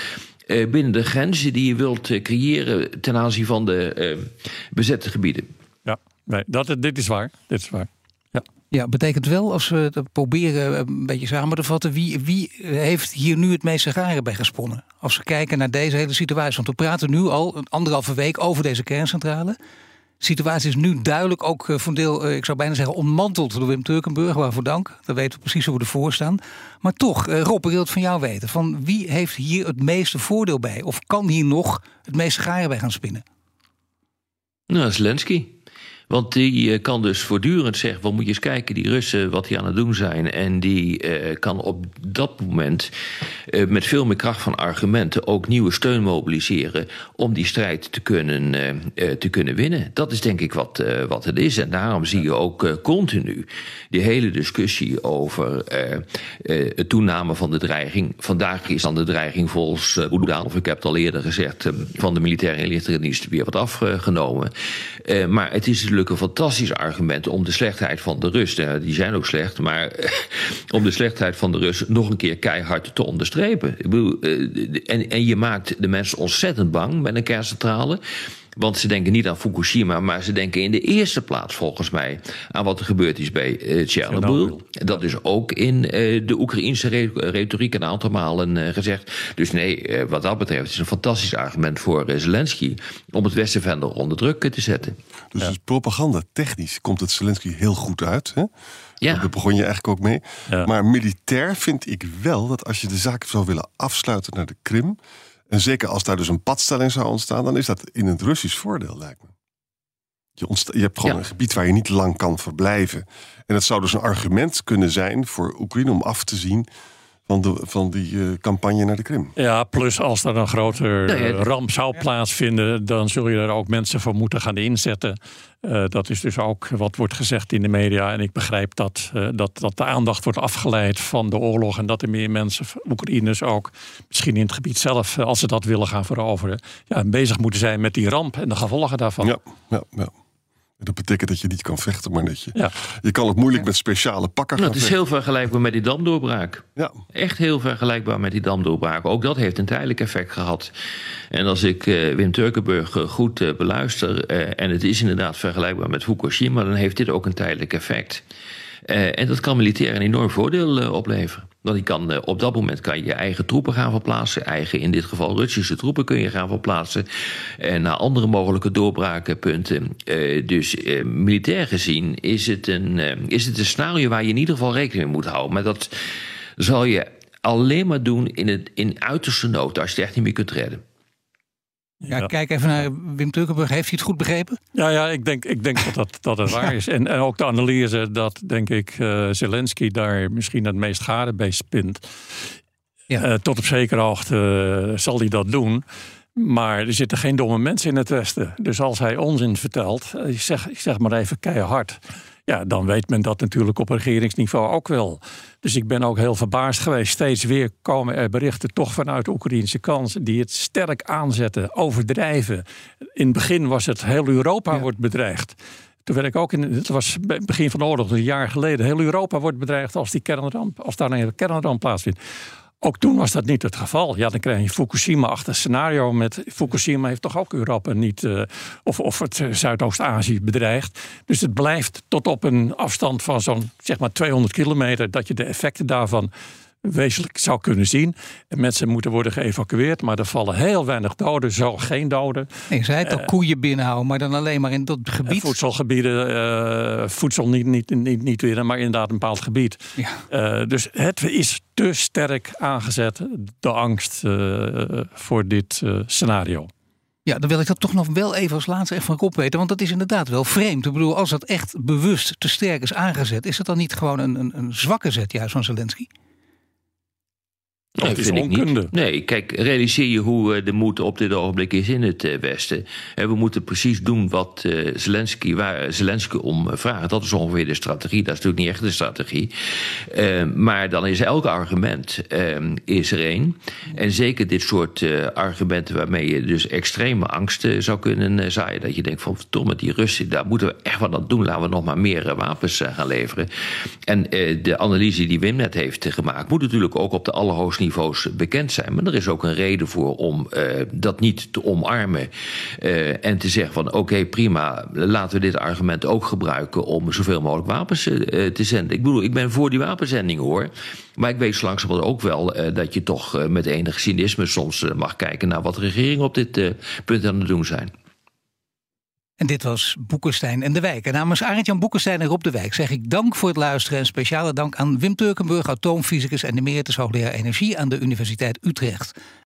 binnen 0.46 0.92
de 0.92 1.04
grenzen 1.04 1.52
die 1.52 1.66
je 1.66 1.74
wilt 1.74 2.10
uh, 2.10 2.22
creëren 2.22 3.00
ten 3.00 3.16
aanzien 3.16 3.46
van 3.46 3.64
de 3.64 4.16
uh, 4.18 4.24
bezette 4.70 5.10
gebieden. 5.10 5.46
Ja, 5.82 5.98
nee, 6.24 6.44
dat, 6.46 6.76
dit 6.78 6.98
is 6.98 7.06
waar. 7.06 7.30
Dit 7.46 7.60
is 7.60 7.70
waar. 7.70 7.86
Ja. 8.30 8.42
ja, 8.68 8.88
betekent 8.88 9.26
wel, 9.26 9.52
als 9.52 9.68
we 9.68 9.76
het 9.76 10.12
proberen 10.12 10.78
een 10.78 11.06
beetje 11.06 11.26
samen 11.26 11.56
te 11.56 11.62
vatten, 11.62 11.92
wie, 11.92 12.20
wie 12.20 12.50
heeft 12.62 13.12
hier 13.12 13.36
nu 13.36 13.52
het 13.52 13.62
meeste 13.62 13.92
garen 13.92 14.24
bij 14.24 14.34
gesponnen? 14.34 14.84
Als 14.98 15.16
we 15.16 15.24
kijken 15.24 15.58
naar 15.58 15.70
deze 15.70 15.96
hele 15.96 16.12
situatie. 16.12 16.56
Want 16.56 16.68
we 16.68 16.74
praten 16.74 17.10
nu 17.10 17.20
al 17.20 17.56
een 17.56 17.68
anderhalve 17.68 18.14
week 18.14 18.44
over 18.44 18.62
deze 18.62 18.82
kerncentrale. 18.82 19.56
Situatie 20.24 20.68
is 20.68 20.76
nu 20.76 21.02
duidelijk 21.02 21.42
ook 21.42 21.64
voor 21.66 21.80
een 21.86 21.94
deel, 21.94 22.30
ik 22.30 22.44
zou 22.44 22.58
bijna 22.58 22.74
zeggen, 22.74 22.94
ontmanteld 22.94 23.52
door 23.52 23.66
Wim 23.66 23.82
Turkenburg. 23.82 24.34
Waarvoor 24.34 24.62
dank. 24.62 24.98
Dan 25.04 25.14
weten 25.14 25.32
we 25.32 25.38
precies 25.38 25.66
hoe 25.66 25.74
we 25.74 25.80
ervoor 25.80 26.12
staan. 26.12 26.36
Maar 26.80 26.92
toch, 26.92 27.26
Rob, 27.26 27.64
ik 27.64 27.70
wil 27.70 27.80
het 27.80 27.90
van 27.90 28.02
jou 28.02 28.20
weten. 28.20 28.48
Van 28.48 28.84
wie 28.84 29.10
heeft 29.10 29.34
hier 29.34 29.66
het 29.66 29.82
meeste 29.82 30.18
voordeel 30.18 30.58
bij? 30.58 30.82
Of 30.82 30.98
kan 31.06 31.28
hier 31.28 31.44
nog 31.44 31.82
het 32.02 32.16
meeste 32.16 32.40
garen 32.40 32.68
bij 32.68 32.78
gaan 32.78 32.90
spinnen? 32.90 33.22
Nou, 34.66 34.92
Zelensky. 34.92 35.46
Want 36.12 36.32
die 36.32 36.78
kan 36.78 37.02
dus 37.02 37.20
voortdurend 37.20 37.76
zeggen: 37.76 38.02
wat 38.02 38.12
moet 38.12 38.22
je 38.22 38.28
eens 38.28 38.38
kijken, 38.38 38.74
die 38.74 38.88
Russen, 38.88 39.30
wat 39.30 39.46
die 39.46 39.58
aan 39.58 39.66
het 39.66 39.76
doen 39.76 39.94
zijn. 39.94 40.30
En 40.30 40.60
die 40.60 41.04
uh, 41.04 41.36
kan 41.38 41.60
op 41.60 41.86
dat 42.08 42.40
moment 42.40 42.90
uh, 43.50 43.66
met 43.66 43.84
veel 43.84 44.06
meer 44.06 44.16
kracht 44.16 44.42
van 44.42 44.54
argumenten 44.54 45.26
ook 45.26 45.48
nieuwe 45.48 45.70
steun 45.70 46.02
mobiliseren. 46.02 46.88
om 47.16 47.32
die 47.32 47.46
strijd 47.46 47.92
te 47.92 48.00
kunnen, 48.00 48.52
te 49.18 49.28
kunnen 49.28 49.54
winnen. 49.54 49.90
Dat 49.94 50.12
is 50.12 50.20
denk 50.20 50.40
ik 50.40 50.52
wat, 50.52 50.84
wat 51.08 51.24
het 51.24 51.38
is. 51.38 51.58
En 51.58 51.70
daarom 51.70 52.04
zie 52.04 52.22
je 52.22 52.32
ook 52.32 52.78
continu 52.82 53.46
die 53.90 54.00
hele 54.00 54.30
discussie 54.30 55.04
over 55.04 55.62
het 56.44 56.88
toename 56.88 57.34
van 57.34 57.50
de 57.50 57.58
dreiging. 57.58 58.14
Vandaag 58.18 58.68
is 58.68 58.82
dan 58.82 58.94
de 58.94 59.04
dreiging 59.04 59.50
volgens 59.50 59.96
uh, 59.96 60.44
of 60.44 60.56
ik 60.56 60.66
heb 60.66 60.76
het 60.76 60.84
al 60.84 60.96
eerder 60.96 61.22
gezegd, 61.22 61.70
van 61.94 62.14
de 62.14 62.20
militaire 62.20 62.62
inlichtingendienst 62.62 63.28
weer 63.28 63.44
wat 63.44 63.56
afgenomen. 63.56 64.50
maar 65.28 65.52
het 65.52 65.66
is 65.66 65.88
een 66.10 66.16
fantastisch 66.16 66.74
argument 66.74 67.26
om 67.28 67.44
de 67.44 67.52
slechtheid 67.52 68.00
van 68.00 68.20
de 68.20 68.28
Rus, 68.28 68.58
uh, 68.58 68.72
die 68.80 68.94
zijn 68.94 69.14
ook 69.14 69.26
slecht, 69.26 69.58
maar 69.58 69.92
om 70.74 70.84
de 70.84 70.90
slechtheid 70.90 71.36
van 71.36 71.52
de 71.52 71.58
Rus 71.58 71.84
nog 71.88 72.10
een 72.10 72.16
keer 72.16 72.36
keihard 72.36 72.94
te 72.94 73.06
onderstrepen. 73.06 73.74
Ik 73.78 73.90
bedoel, 73.90 74.16
uh, 74.20 74.80
en, 74.86 75.10
en 75.10 75.24
je 75.24 75.36
maakt 75.36 75.74
de 75.78 75.88
mensen 75.88 76.18
ontzettend 76.18 76.70
bang 76.70 77.02
met 77.02 77.16
een 77.16 77.22
kerncentrale. 77.22 77.98
Want 78.58 78.78
ze 78.78 78.88
denken 78.88 79.12
niet 79.12 79.28
aan 79.28 79.36
Fukushima, 79.36 80.00
maar 80.00 80.22
ze 80.22 80.32
denken 80.32 80.62
in 80.62 80.70
de 80.70 80.80
eerste 80.80 81.22
plaats 81.22 81.54
volgens 81.54 81.90
mij 81.90 82.20
aan 82.50 82.64
wat 82.64 82.78
er 82.78 82.84
gebeurd 82.84 83.18
is 83.18 83.30
bij 83.30 83.60
uh, 83.60 83.88
Chernobyl. 83.88 84.60
Dat 84.70 85.02
is 85.02 85.24
ook 85.24 85.52
in 85.52 85.74
uh, 85.74 85.90
de 86.26 86.34
Oekraïnse 86.38 86.88
re 86.88 87.10
retoriek 87.14 87.74
een 87.74 87.84
aantal 87.84 88.10
malen 88.10 88.56
uh, 88.56 88.68
gezegd. 88.68 89.12
Dus 89.34 89.50
nee, 89.50 90.04
wat 90.08 90.22
dat 90.22 90.38
betreft 90.38 90.70
is 90.70 90.78
een 90.78 90.86
fantastisch 90.86 91.34
argument 91.34 91.80
voor 91.80 92.04
Zelensky 92.16 92.74
om 93.10 93.24
het 93.24 93.32
Westen 93.32 93.62
verder 93.62 93.88
onder 93.88 94.16
druk 94.16 94.50
te 94.50 94.60
zetten. 94.60 94.96
Dus, 95.28 95.42
ja. 95.42 95.48
dus 95.48 95.58
propaganda 95.64 96.22
technisch 96.32 96.80
komt 96.80 97.00
het 97.00 97.10
Zelensky 97.10 97.54
heel 97.54 97.74
goed 97.74 98.02
uit. 98.02 98.32
Hè? 98.34 98.44
Ja. 98.94 99.14
Daar 99.14 99.28
begon 99.28 99.54
je 99.54 99.64
eigenlijk 99.64 99.88
ook 99.88 100.00
mee. 100.00 100.20
Ja. 100.50 100.66
Maar 100.66 100.84
militair 100.84 101.56
vind 101.56 101.90
ik 101.90 102.04
wel 102.22 102.48
dat 102.48 102.64
als 102.64 102.80
je 102.80 102.86
de 102.86 102.96
zaak 102.96 103.24
zou 103.24 103.44
willen 103.44 103.68
afsluiten 103.76 104.32
naar 104.36 104.46
de 104.46 104.56
Krim. 104.62 104.96
En 105.52 105.60
zeker 105.60 105.88
als 105.88 106.02
daar 106.02 106.16
dus 106.16 106.28
een 106.28 106.42
padstelling 106.42 106.92
zou 106.92 107.06
ontstaan, 107.06 107.44
dan 107.44 107.56
is 107.56 107.66
dat 107.66 107.90
in 107.90 108.06
het 108.06 108.22
Russisch 108.22 108.56
voordeel, 108.58 108.98
lijkt 108.98 109.22
me. 109.22 109.28
Je, 110.30 110.46
je 110.72 110.80
hebt 110.80 110.98
gewoon 110.98 111.14
ja. 111.14 111.20
een 111.20 111.26
gebied 111.26 111.52
waar 111.52 111.66
je 111.66 111.72
niet 111.72 111.88
lang 111.88 112.16
kan 112.16 112.38
verblijven. 112.38 113.06
En 113.46 113.54
dat 113.54 113.62
zou 113.62 113.80
dus 113.80 113.92
een 113.92 114.00
argument 114.00 114.64
kunnen 114.64 114.90
zijn 114.90 115.26
voor 115.26 115.56
Oekraïne 115.58 115.90
om 115.90 116.02
af 116.02 116.24
te 116.24 116.36
zien 116.36 116.66
van, 117.26 117.40
de, 117.40 117.58
van 117.60 117.90
die 117.90 118.20
eh, 118.20 118.38
campagne 118.40 118.84
naar 118.84 118.96
de 118.96 119.02
Krim. 119.02 119.30
Ja, 119.34 119.64
plus 119.64 120.00
als 120.00 120.24
er 120.24 120.36
een 120.36 121.08
eh, 121.08 121.40
ramp 121.40 121.70
zou 121.70 121.98
plaatsvinden, 121.98 122.84
dan 122.84 123.08
zul 123.08 123.28
je 123.28 123.38
er 123.38 123.50
ook 123.50 123.68
mensen 123.68 124.00
voor 124.00 124.14
moeten 124.14 124.40
gaan 124.40 124.56
inzetten. 124.56 125.20
Eh, 125.62 125.84
dat 125.86 126.10
is 126.10 126.20
dus 126.20 126.38
ook 126.38 126.68
wat 126.68 126.96
wordt 126.96 127.14
gezegd 127.14 127.52
in 127.52 127.62
de 127.62 127.68
media. 127.68 128.12
En 128.12 128.20
ik 128.20 128.32
begrijp 128.32 128.74
dat, 128.74 129.10
eh, 129.14 129.28
dat, 129.34 129.58
dat 129.58 129.76
de 129.76 129.84
aandacht 129.84 130.24
wordt 130.24 130.38
afgeleid 130.38 131.00
van 131.00 131.30
de 131.30 131.36
oorlog. 131.36 131.78
En 131.78 131.86
dat 131.86 132.02
er 132.02 132.10
meer 132.10 132.30
mensen, 132.30 132.66
Oekraïners 132.90 133.42
ook, 133.42 133.70
misschien 134.08 134.36
in 134.36 134.42
het 134.42 134.52
gebied 134.52 134.78
zelf, 134.78 135.18
als 135.18 135.38
ze 135.38 135.46
dat 135.46 135.64
willen 135.64 135.86
gaan 135.86 136.04
veroveren, 136.04 136.60
ja, 136.86 137.04
bezig 137.04 137.38
moeten 137.38 137.60
zijn 137.60 137.80
met 137.80 137.94
die 137.94 138.08
ramp 138.08 138.36
en 138.36 138.48
de 138.48 138.56
gevolgen 138.56 138.96
daarvan. 138.98 139.26
Ja, 139.26 139.36
ja, 139.68 139.82
ja. 139.90 140.08
Dat 140.82 140.94
betekent 140.94 141.28
dat 141.28 141.40
je 141.40 141.48
niet 141.48 141.62
kan 141.62 141.78
vechten, 141.78 142.12
maar 142.12 142.24
dat 142.24 142.40
je... 142.40 142.50
Ja. 142.54 142.70
Je 143.00 143.10
kan 143.10 143.28
het 143.28 143.36
moeilijk 143.36 143.64
met 143.64 143.76
speciale 143.76 144.28
pakken 144.28 144.56
Nou, 144.56 144.68
gaan 144.68 144.78
het 144.78 144.82
is 144.82 144.88
vechten. 144.88 145.06
heel 145.08 145.16
vergelijkbaar 145.16 145.60
met 145.60 145.72
die 145.72 145.82
damdoorbraak. 145.82 146.62
Ja, 146.74 146.92
Echt 147.12 147.38
heel 147.38 147.60
vergelijkbaar 147.60 148.20
met 148.20 148.32
die 148.32 148.40
damdoorbraak. 148.40 149.04
Ook 149.04 149.22
dat 149.22 149.36
heeft 149.36 149.58
een 149.58 149.64
tijdelijk 149.64 150.00
effect 150.00 150.32
gehad. 150.32 150.70
En 151.28 151.46
als 151.46 151.62
ik 151.62 151.86
eh, 151.86 152.14
Wim 152.14 152.32
Turkenburg 152.32 152.96
eh, 152.96 153.08
goed 153.08 153.40
eh, 153.40 153.48
beluister, 153.56 154.26
en 154.56 154.70
het 154.70 154.84
is 154.84 155.00
inderdaad 155.00 155.36
vergelijkbaar 155.36 155.90
met 155.90 156.04
Fukushima, 156.04 156.64
dan 156.64 156.74
heeft 156.74 156.96
dit 156.96 157.08
ook 157.08 157.26
een 157.26 157.34
tijdelijk 157.34 157.72
effect. 157.72 158.22
En 158.84 159.26
dat 159.26 159.40
kan 159.40 159.56
militair 159.56 159.94
een 159.94 160.02
enorm 160.02 160.30
voordeel 160.30 160.92
opleveren. 160.92 161.48
Want 161.62 161.76
je 161.76 161.82
kan, 161.82 162.12
eh, 162.12 162.18
op 162.24 162.38
dat 162.40 162.54
moment 162.54 162.80
kan 162.80 162.96
je 162.96 163.04
je 163.04 163.12
eigen 163.12 163.46
troepen 163.46 163.72
gaan 163.72 163.90
verplaatsen. 163.90 164.44
Eigen, 164.44 164.80
in 164.80 164.90
dit 164.90 165.04
geval 165.04 165.36
Russische 165.36 165.76
troepen 165.76 166.04
kun 166.04 166.18
je 166.18 166.30
gaan 166.30 166.48
verplaatsen. 166.48 167.06
En 167.58 167.82
naar 167.82 167.96
andere 167.96 168.26
mogelijke 168.26 168.70
doorbrakenpunten. 168.70 169.96
Eh, 170.04 170.46
dus 170.46 170.76
eh, 170.76 171.04
militair 171.04 171.66
gezien 171.66 172.14
is 172.14 172.46
het, 172.46 172.66
een, 172.66 172.98
eh, 172.98 173.16
is 173.26 173.46
het 173.46 173.58
een 173.58 173.64
scenario 173.64 174.08
waar 174.08 174.22
je 174.22 174.28
in 174.28 174.36
ieder 174.36 174.54
geval 174.54 174.72
rekening 174.72 175.04
mee 175.04 175.14
moet 175.14 175.26
houden. 175.26 175.52
Maar 175.52 175.62
dat 175.62 175.88
zal 176.56 176.84
je 176.84 177.06
alleen 177.40 177.86
maar 177.86 178.02
doen 178.02 178.26
in, 178.26 178.48
het, 178.48 178.70
in 178.74 179.02
uiterste 179.02 179.48
nood, 179.48 179.78
als 179.78 179.90
je 179.90 179.96
het 179.96 180.04
echt 180.04 180.14
niet 180.14 180.24
meer 180.24 180.32
kunt 180.32 180.50
redden. 180.50 180.91
Ja, 182.04 182.16
Ja. 182.16 182.26
kijk 182.26 182.50
even 182.50 182.68
naar 182.68 182.90
Wim 183.16 183.30
Turkenburg. 183.30 183.68
Heeft 183.68 183.88
hij 183.88 183.98
het 183.98 184.06
goed 184.08 184.16
begrepen? 184.16 184.58
Ja, 184.72 184.88
ja 184.88 185.08
ik 185.08 185.24
denk, 185.24 185.44
ik 185.44 185.62
denk 185.64 185.84
dat, 185.84 185.94
dat, 185.94 186.18
dat 186.20 186.38
het 186.38 186.50
waar 186.60 186.74
is. 186.74 186.88
En, 186.88 187.06
en 187.06 187.18
ook 187.18 187.38
de 187.38 187.44
analyse 187.46 188.10
dat, 188.10 188.40
denk 188.46 188.70
ik, 188.70 188.94
eh, 188.98 189.28
Zelensky 189.30 189.88
daar 189.88 190.30
misschien 190.32 190.64
het 190.64 190.74
meest 190.74 191.02
gade 191.02 191.34
bij 191.34 191.50
spint. 191.50 191.98
Ja. 193.06 193.22
Eh, 193.22 193.34
tot 193.34 193.58
op 193.58 193.64
zekere 193.64 194.00
hoogte 194.00 194.86
eh, 194.90 194.98
zal 194.98 195.18
hij 195.18 195.28
dat 195.28 195.50
doen. 195.50 195.84
Maar 196.32 196.78
er 196.78 196.94
zitten 196.94 197.18
geen 197.18 197.36
domme 197.36 197.58
mensen 197.58 197.90
in 197.90 197.96
het 197.96 198.08
Westen. 198.08 198.54
Dus 198.56 198.80
als 198.80 198.98
hij 198.98 199.16
onzin 199.16 199.56
vertelt, 199.56 200.12
ik 200.26 200.40
zeg, 200.40 200.68
ik 200.68 200.78
zeg 200.80 200.98
maar 200.98 201.12
even 201.12 201.38
keihard. 201.38 201.98
Ja, 202.44 202.64
dan 202.64 202.86
weet 202.86 203.08
men 203.08 203.20
dat 203.20 203.40
natuurlijk 203.40 203.78
op 203.78 203.88
regeringsniveau 203.88 204.72
ook 204.72 204.88
wel. 204.88 205.20
Dus 205.60 205.76
ik 205.76 205.86
ben 205.86 206.02
ook 206.02 206.18
heel 206.18 206.34
verbaasd 206.34 206.80
geweest. 206.80 207.12
Steeds 207.12 207.44
weer 207.44 207.70
komen 207.82 208.14
er 208.14 208.28
berichten 208.28 208.72
toch 208.72 208.92
vanuit 208.92 209.24
de 209.24 209.30
Oekraïnse 209.30 209.78
kant... 209.78 210.26
die 210.26 210.40
het 210.40 210.50
sterk 210.50 211.02
aanzetten, 211.02 211.76
overdrijven. 211.76 212.64
In 213.12 213.24
het 213.24 213.32
begin 213.32 213.68
was 213.68 213.86
het 213.86 214.04
heel 214.04 214.28
Europa 214.28 214.80
wordt 214.80 214.98
bedreigd. 214.98 215.54
Toen 216.04 216.14
werd 216.14 216.26
ik 216.26 216.36
ook 216.36 216.52
in, 216.52 216.62
het 216.62 216.88
was 216.88 217.16
begin 217.44 217.70
van 217.70 217.80
de 217.80 217.86
oorlog, 217.86 218.10
een 218.10 218.22
jaar 218.22 218.50
geleden. 218.50 218.86
Heel 218.86 219.00
Europa 219.00 219.40
wordt 219.40 219.58
bedreigd 219.58 219.96
als 219.96 220.10
die 220.10 220.20
kernramp, 220.20 220.80
als 220.80 220.96
daar 220.96 221.10
een 221.10 221.34
kernramp 221.34 221.80
plaatsvindt. 221.80 222.20
Ook 222.84 222.98
toen 222.98 223.16
was 223.16 223.32
dat 223.32 223.44
niet 223.44 223.62
het 223.62 223.76
geval. 223.76 224.16
Ja, 224.16 224.28
dan 224.28 224.40
krijg 224.40 224.62
je 224.62 224.70
Fukushima-achtig 224.70 225.56
scenario. 225.56 226.12
Met 226.12 226.42
Fukushima 226.46 227.08
heeft 227.08 227.22
toch 227.22 227.38
ook 227.38 227.52
Europa 227.52 227.92
niet, 227.92 228.24
eh, 228.24 228.42
of, 228.84 229.00
of 229.00 229.18
het 229.18 229.42
Zuidoost-Azië 229.50 230.40
bedreigd. 230.40 231.00
Dus 231.24 231.40
het 231.40 231.54
blijft 231.54 232.02
tot 232.08 232.26
op 232.26 232.44
een 232.44 232.74
afstand 232.74 233.22
van 233.22 233.40
zo'n 233.40 233.70
zeg 233.78 233.98
maar 233.98 234.12
200 234.12 234.52
kilometer 234.52 235.10
dat 235.10 235.28
je 235.28 235.34
de 235.34 235.44
effecten 235.44 235.86
daarvan 235.86 236.30
wezenlijk 236.82 237.38
zou 237.38 237.60
kunnen 237.60 237.86
zien. 237.86 238.14
En 238.48 238.60
mensen 238.60 238.88
moeten 238.88 239.10
worden 239.10 239.32
geëvacueerd, 239.32 240.02
maar 240.02 240.18
er 240.18 240.24
vallen 240.24 240.54
heel 240.54 240.84
weinig 240.84 241.14
doden, 241.14 241.52
zo 241.52 241.76
geen 241.76 242.08
doden. 242.08 242.48
Je 242.70 242.84
zei 242.84 243.04
het 243.04 243.12
al, 243.12 243.24
koeien 243.24 243.60
binnenhouden, 243.60 244.06
maar 244.06 244.18
dan 244.18 244.34
alleen 244.34 244.60
maar 244.60 244.72
in 244.72 244.84
dat 244.84 244.98
En 245.02 245.12
gebied. 245.12 245.40
voedselgebieden, 245.40 246.28
eh, 247.02 247.08
voedsel 247.08 247.48
niet, 247.48 247.66
niet, 247.66 247.90
niet, 247.90 248.22
niet 248.22 248.42
winnen, 248.42 248.66
maar 248.66 248.76
inderdaad 248.76 249.10
een 249.10 249.18
bepaald 249.18 249.40
gebied. 249.40 249.76
Ja. 249.96 250.08
Eh, 250.28 250.66
dus 250.66 250.88
het 250.92 251.22
is 251.22 251.60
te 251.74 251.92
sterk 251.92 252.50
aangezet, 252.58 253.20
de 253.60 253.72
angst 253.72 254.24
eh, 254.24 255.00
voor 255.12 255.48
dit 255.48 255.80
eh, 255.84 256.00
scenario. 256.06 256.66
Ja, 257.22 257.38
dan 257.38 257.48
wil 257.48 257.60
ik 257.60 257.66
dat 257.66 257.80
toch 257.80 257.92
nog 257.92 258.06
wel 258.06 258.34
even 258.34 258.54
als 258.54 258.66
laatste 258.66 258.94
echt 258.94 259.04
van 259.04 259.16
Rob 259.16 259.34
weten. 259.34 259.58
Want 259.58 259.70
dat 259.70 259.80
is 259.80 259.90
inderdaad 259.90 260.28
wel 260.28 260.44
vreemd. 260.44 260.86
Ik 260.86 260.92
bedoel, 260.92 261.16
als 261.16 261.30
dat 261.30 261.44
echt 261.44 261.74
bewust 261.78 262.34
te 262.38 262.48
sterk 262.48 262.82
is 262.82 262.94
aangezet... 262.94 263.46
is 263.46 263.58
het 263.58 263.66
dan 263.66 263.76
niet 263.76 263.92
gewoon 263.92 264.18
een, 264.18 264.34
een, 264.34 264.52
een 264.54 264.74
zwakke 264.74 265.10
zet 265.10 265.32
juist 265.32 265.52
van 265.52 265.64
Zelensky? 265.64 266.06
Nee, 267.92 268.14
is 268.14 268.30
onkunde. 268.30 268.80
niet. 268.80 268.90
Nee, 268.90 269.20
kijk, 269.20 269.52
realiseer 269.56 270.06
je 270.06 270.18
hoe 270.18 270.54
eh, 270.54 270.64
de 270.64 270.72
moed 270.72 271.00
op 271.00 271.18
dit 271.18 271.32
ogenblik 271.32 271.72
is 271.72 271.88
in 271.88 272.02
het 272.02 272.24
eh, 272.24 272.38
Westen. 272.38 272.86
En 273.14 273.28
we 273.28 273.34
moeten 273.34 273.64
precies 273.64 274.02
doen 274.02 274.28
wat 274.28 274.62
eh, 274.66 274.90
Zelensky, 274.94 275.54
waar 275.54 275.92
Zelensky 275.92 276.36
om 276.36 276.70
eh, 276.70 276.76
vraagt. 276.76 277.10
Dat 277.10 277.22
is 277.22 277.32
ongeveer 277.32 277.66
de 277.66 277.74
strategie. 277.74 278.22
Dat 278.22 278.32
is 278.34 278.40
natuurlijk 278.40 278.58
niet 278.58 278.68
echt 278.68 278.80
de 278.82 278.90
strategie. 278.90 279.50
Eh, 280.14 280.44
maar 280.54 280.88
dan 280.88 281.06
is 281.06 281.20
elk 281.20 281.44
argument 281.44 282.26
eh, 282.28 282.56
is 282.84 283.12
er 283.12 283.20
één. 283.24 283.56
En 283.94 284.10
zeker 284.10 284.46
dit 284.46 284.62
soort 284.62 285.02
eh, 285.02 285.26
argumenten 285.34 285.96
waarmee 285.96 286.28
je 286.34 286.42
dus 286.42 286.66
extreme 286.68 287.26
angst 287.26 287.64
eh, 287.64 287.80
zou 287.80 287.98
kunnen 287.98 288.38
eh, 288.40 288.50
zaaien. 288.50 288.80
Dat 288.80 288.94
je 288.96 289.02
denkt 289.02 289.22
van, 289.22 289.36
verdomme, 289.36 289.74
die 289.74 289.92
Russen, 289.92 290.28
daar 290.28 290.46
moeten 290.46 290.66
we 290.66 290.74
echt 290.82 290.98
wat 290.98 291.14
aan 291.14 291.24
doen. 291.28 291.44
Laten 291.44 291.62
we 291.62 291.68
nog 291.68 291.84
maar 291.84 291.98
meer 291.98 292.28
eh, 292.28 292.36
wapens 292.36 292.80
eh, 292.80 292.94
gaan 292.94 293.06
leveren. 293.06 293.48
En 294.04 294.30
eh, 294.30 294.58
de 294.62 294.78
analyse 294.78 295.26
die 295.26 295.40
Wim 295.40 295.56
net 295.56 295.74
heeft 295.74 296.06
eh, 296.06 296.12
gemaakt... 296.12 296.48
moet 296.50 296.60
natuurlijk 296.62 296.96
ook 296.96 297.12
op 297.12 297.24
de 297.24 297.30
allerhoogste 297.30 297.80
niveaus 297.82 298.28
bekend 298.36 298.72
zijn. 298.72 298.94
Maar 298.94 299.04
er 299.04 299.14
is 299.14 299.28
ook 299.28 299.44
een 299.44 299.54
reden 299.54 299.88
voor 299.88 300.14
om 300.14 300.46
eh, 300.50 300.64
dat 300.92 301.20
niet 301.20 301.52
te 301.52 301.64
omarmen. 301.64 302.30
eh, 302.78 303.24
en 303.24 303.38
te 303.38 303.48
zeggen 303.48 303.72
van 303.72 303.92
oké, 303.92 304.24
prima, 304.24 304.88
laten 304.92 305.40
we 305.40 305.46
dit 305.46 305.56
argument 305.56 306.04
ook 306.04 306.24
gebruiken 306.24 306.84
om 306.84 307.12
zoveel 307.12 307.40
mogelijk 307.40 307.68
wapens 307.68 308.06
eh, 308.06 308.46
te 308.46 308.64
zenden. 308.64 308.96
Ik 308.96 309.02
bedoel, 309.02 309.22
ik 309.22 309.32
ben 309.32 309.50
voor 309.50 309.70
die 309.70 309.78
wapenzendingen 309.78 310.42
hoor. 310.42 310.68
Maar 311.14 311.30
ik 311.30 311.38
weet 311.38 311.62
langzamerhand 311.62 312.08
ook 312.08 312.20
wel 312.20 312.54
dat 312.74 312.94
je 312.94 313.02
toch 313.02 313.48
met 313.48 313.66
enig 313.66 314.00
cynisme 314.00 314.46
soms 314.46 314.84
mag 314.96 315.16
kijken 315.16 315.48
naar 315.48 315.62
wat 315.62 315.76
regeringen 315.76 316.24
op 316.24 316.34
dit 316.34 316.74
punt 317.04 317.26
aan 317.26 317.38
het 317.38 317.48
doen 317.48 317.64
zijn. 317.64 318.01
En 319.42 319.48
dit 319.48 319.62
was 319.62 319.96
Boekenstein 319.98 320.62
en 320.62 320.72
de 320.72 320.80
Wijk. 320.80 321.06
En 321.06 321.12
namens 321.12 321.42
Arend-Jan 321.42 321.78
Boekenstein 321.78 322.20
en 322.20 322.26
Rob 322.26 322.42
de 322.42 322.50
Wijk 322.50 322.74
zeg 322.74 322.90
ik 322.90 323.10
dank 323.10 323.36
voor 323.36 323.48
het 323.48 323.58
luisteren. 323.58 323.98
En 323.98 324.06
speciale 324.06 324.52
dank 324.52 324.76
aan 324.76 324.98
Wim 324.98 325.14
Turkenburg, 325.14 325.68
atoomfysicus 325.68 326.42
en 326.42 326.58
emeritus 326.58 326.96
hoogleraar 326.96 327.32
energie 327.32 327.78
aan 327.78 327.88
de 327.88 327.98
Universiteit 327.98 328.58
Utrecht. 328.60 329.20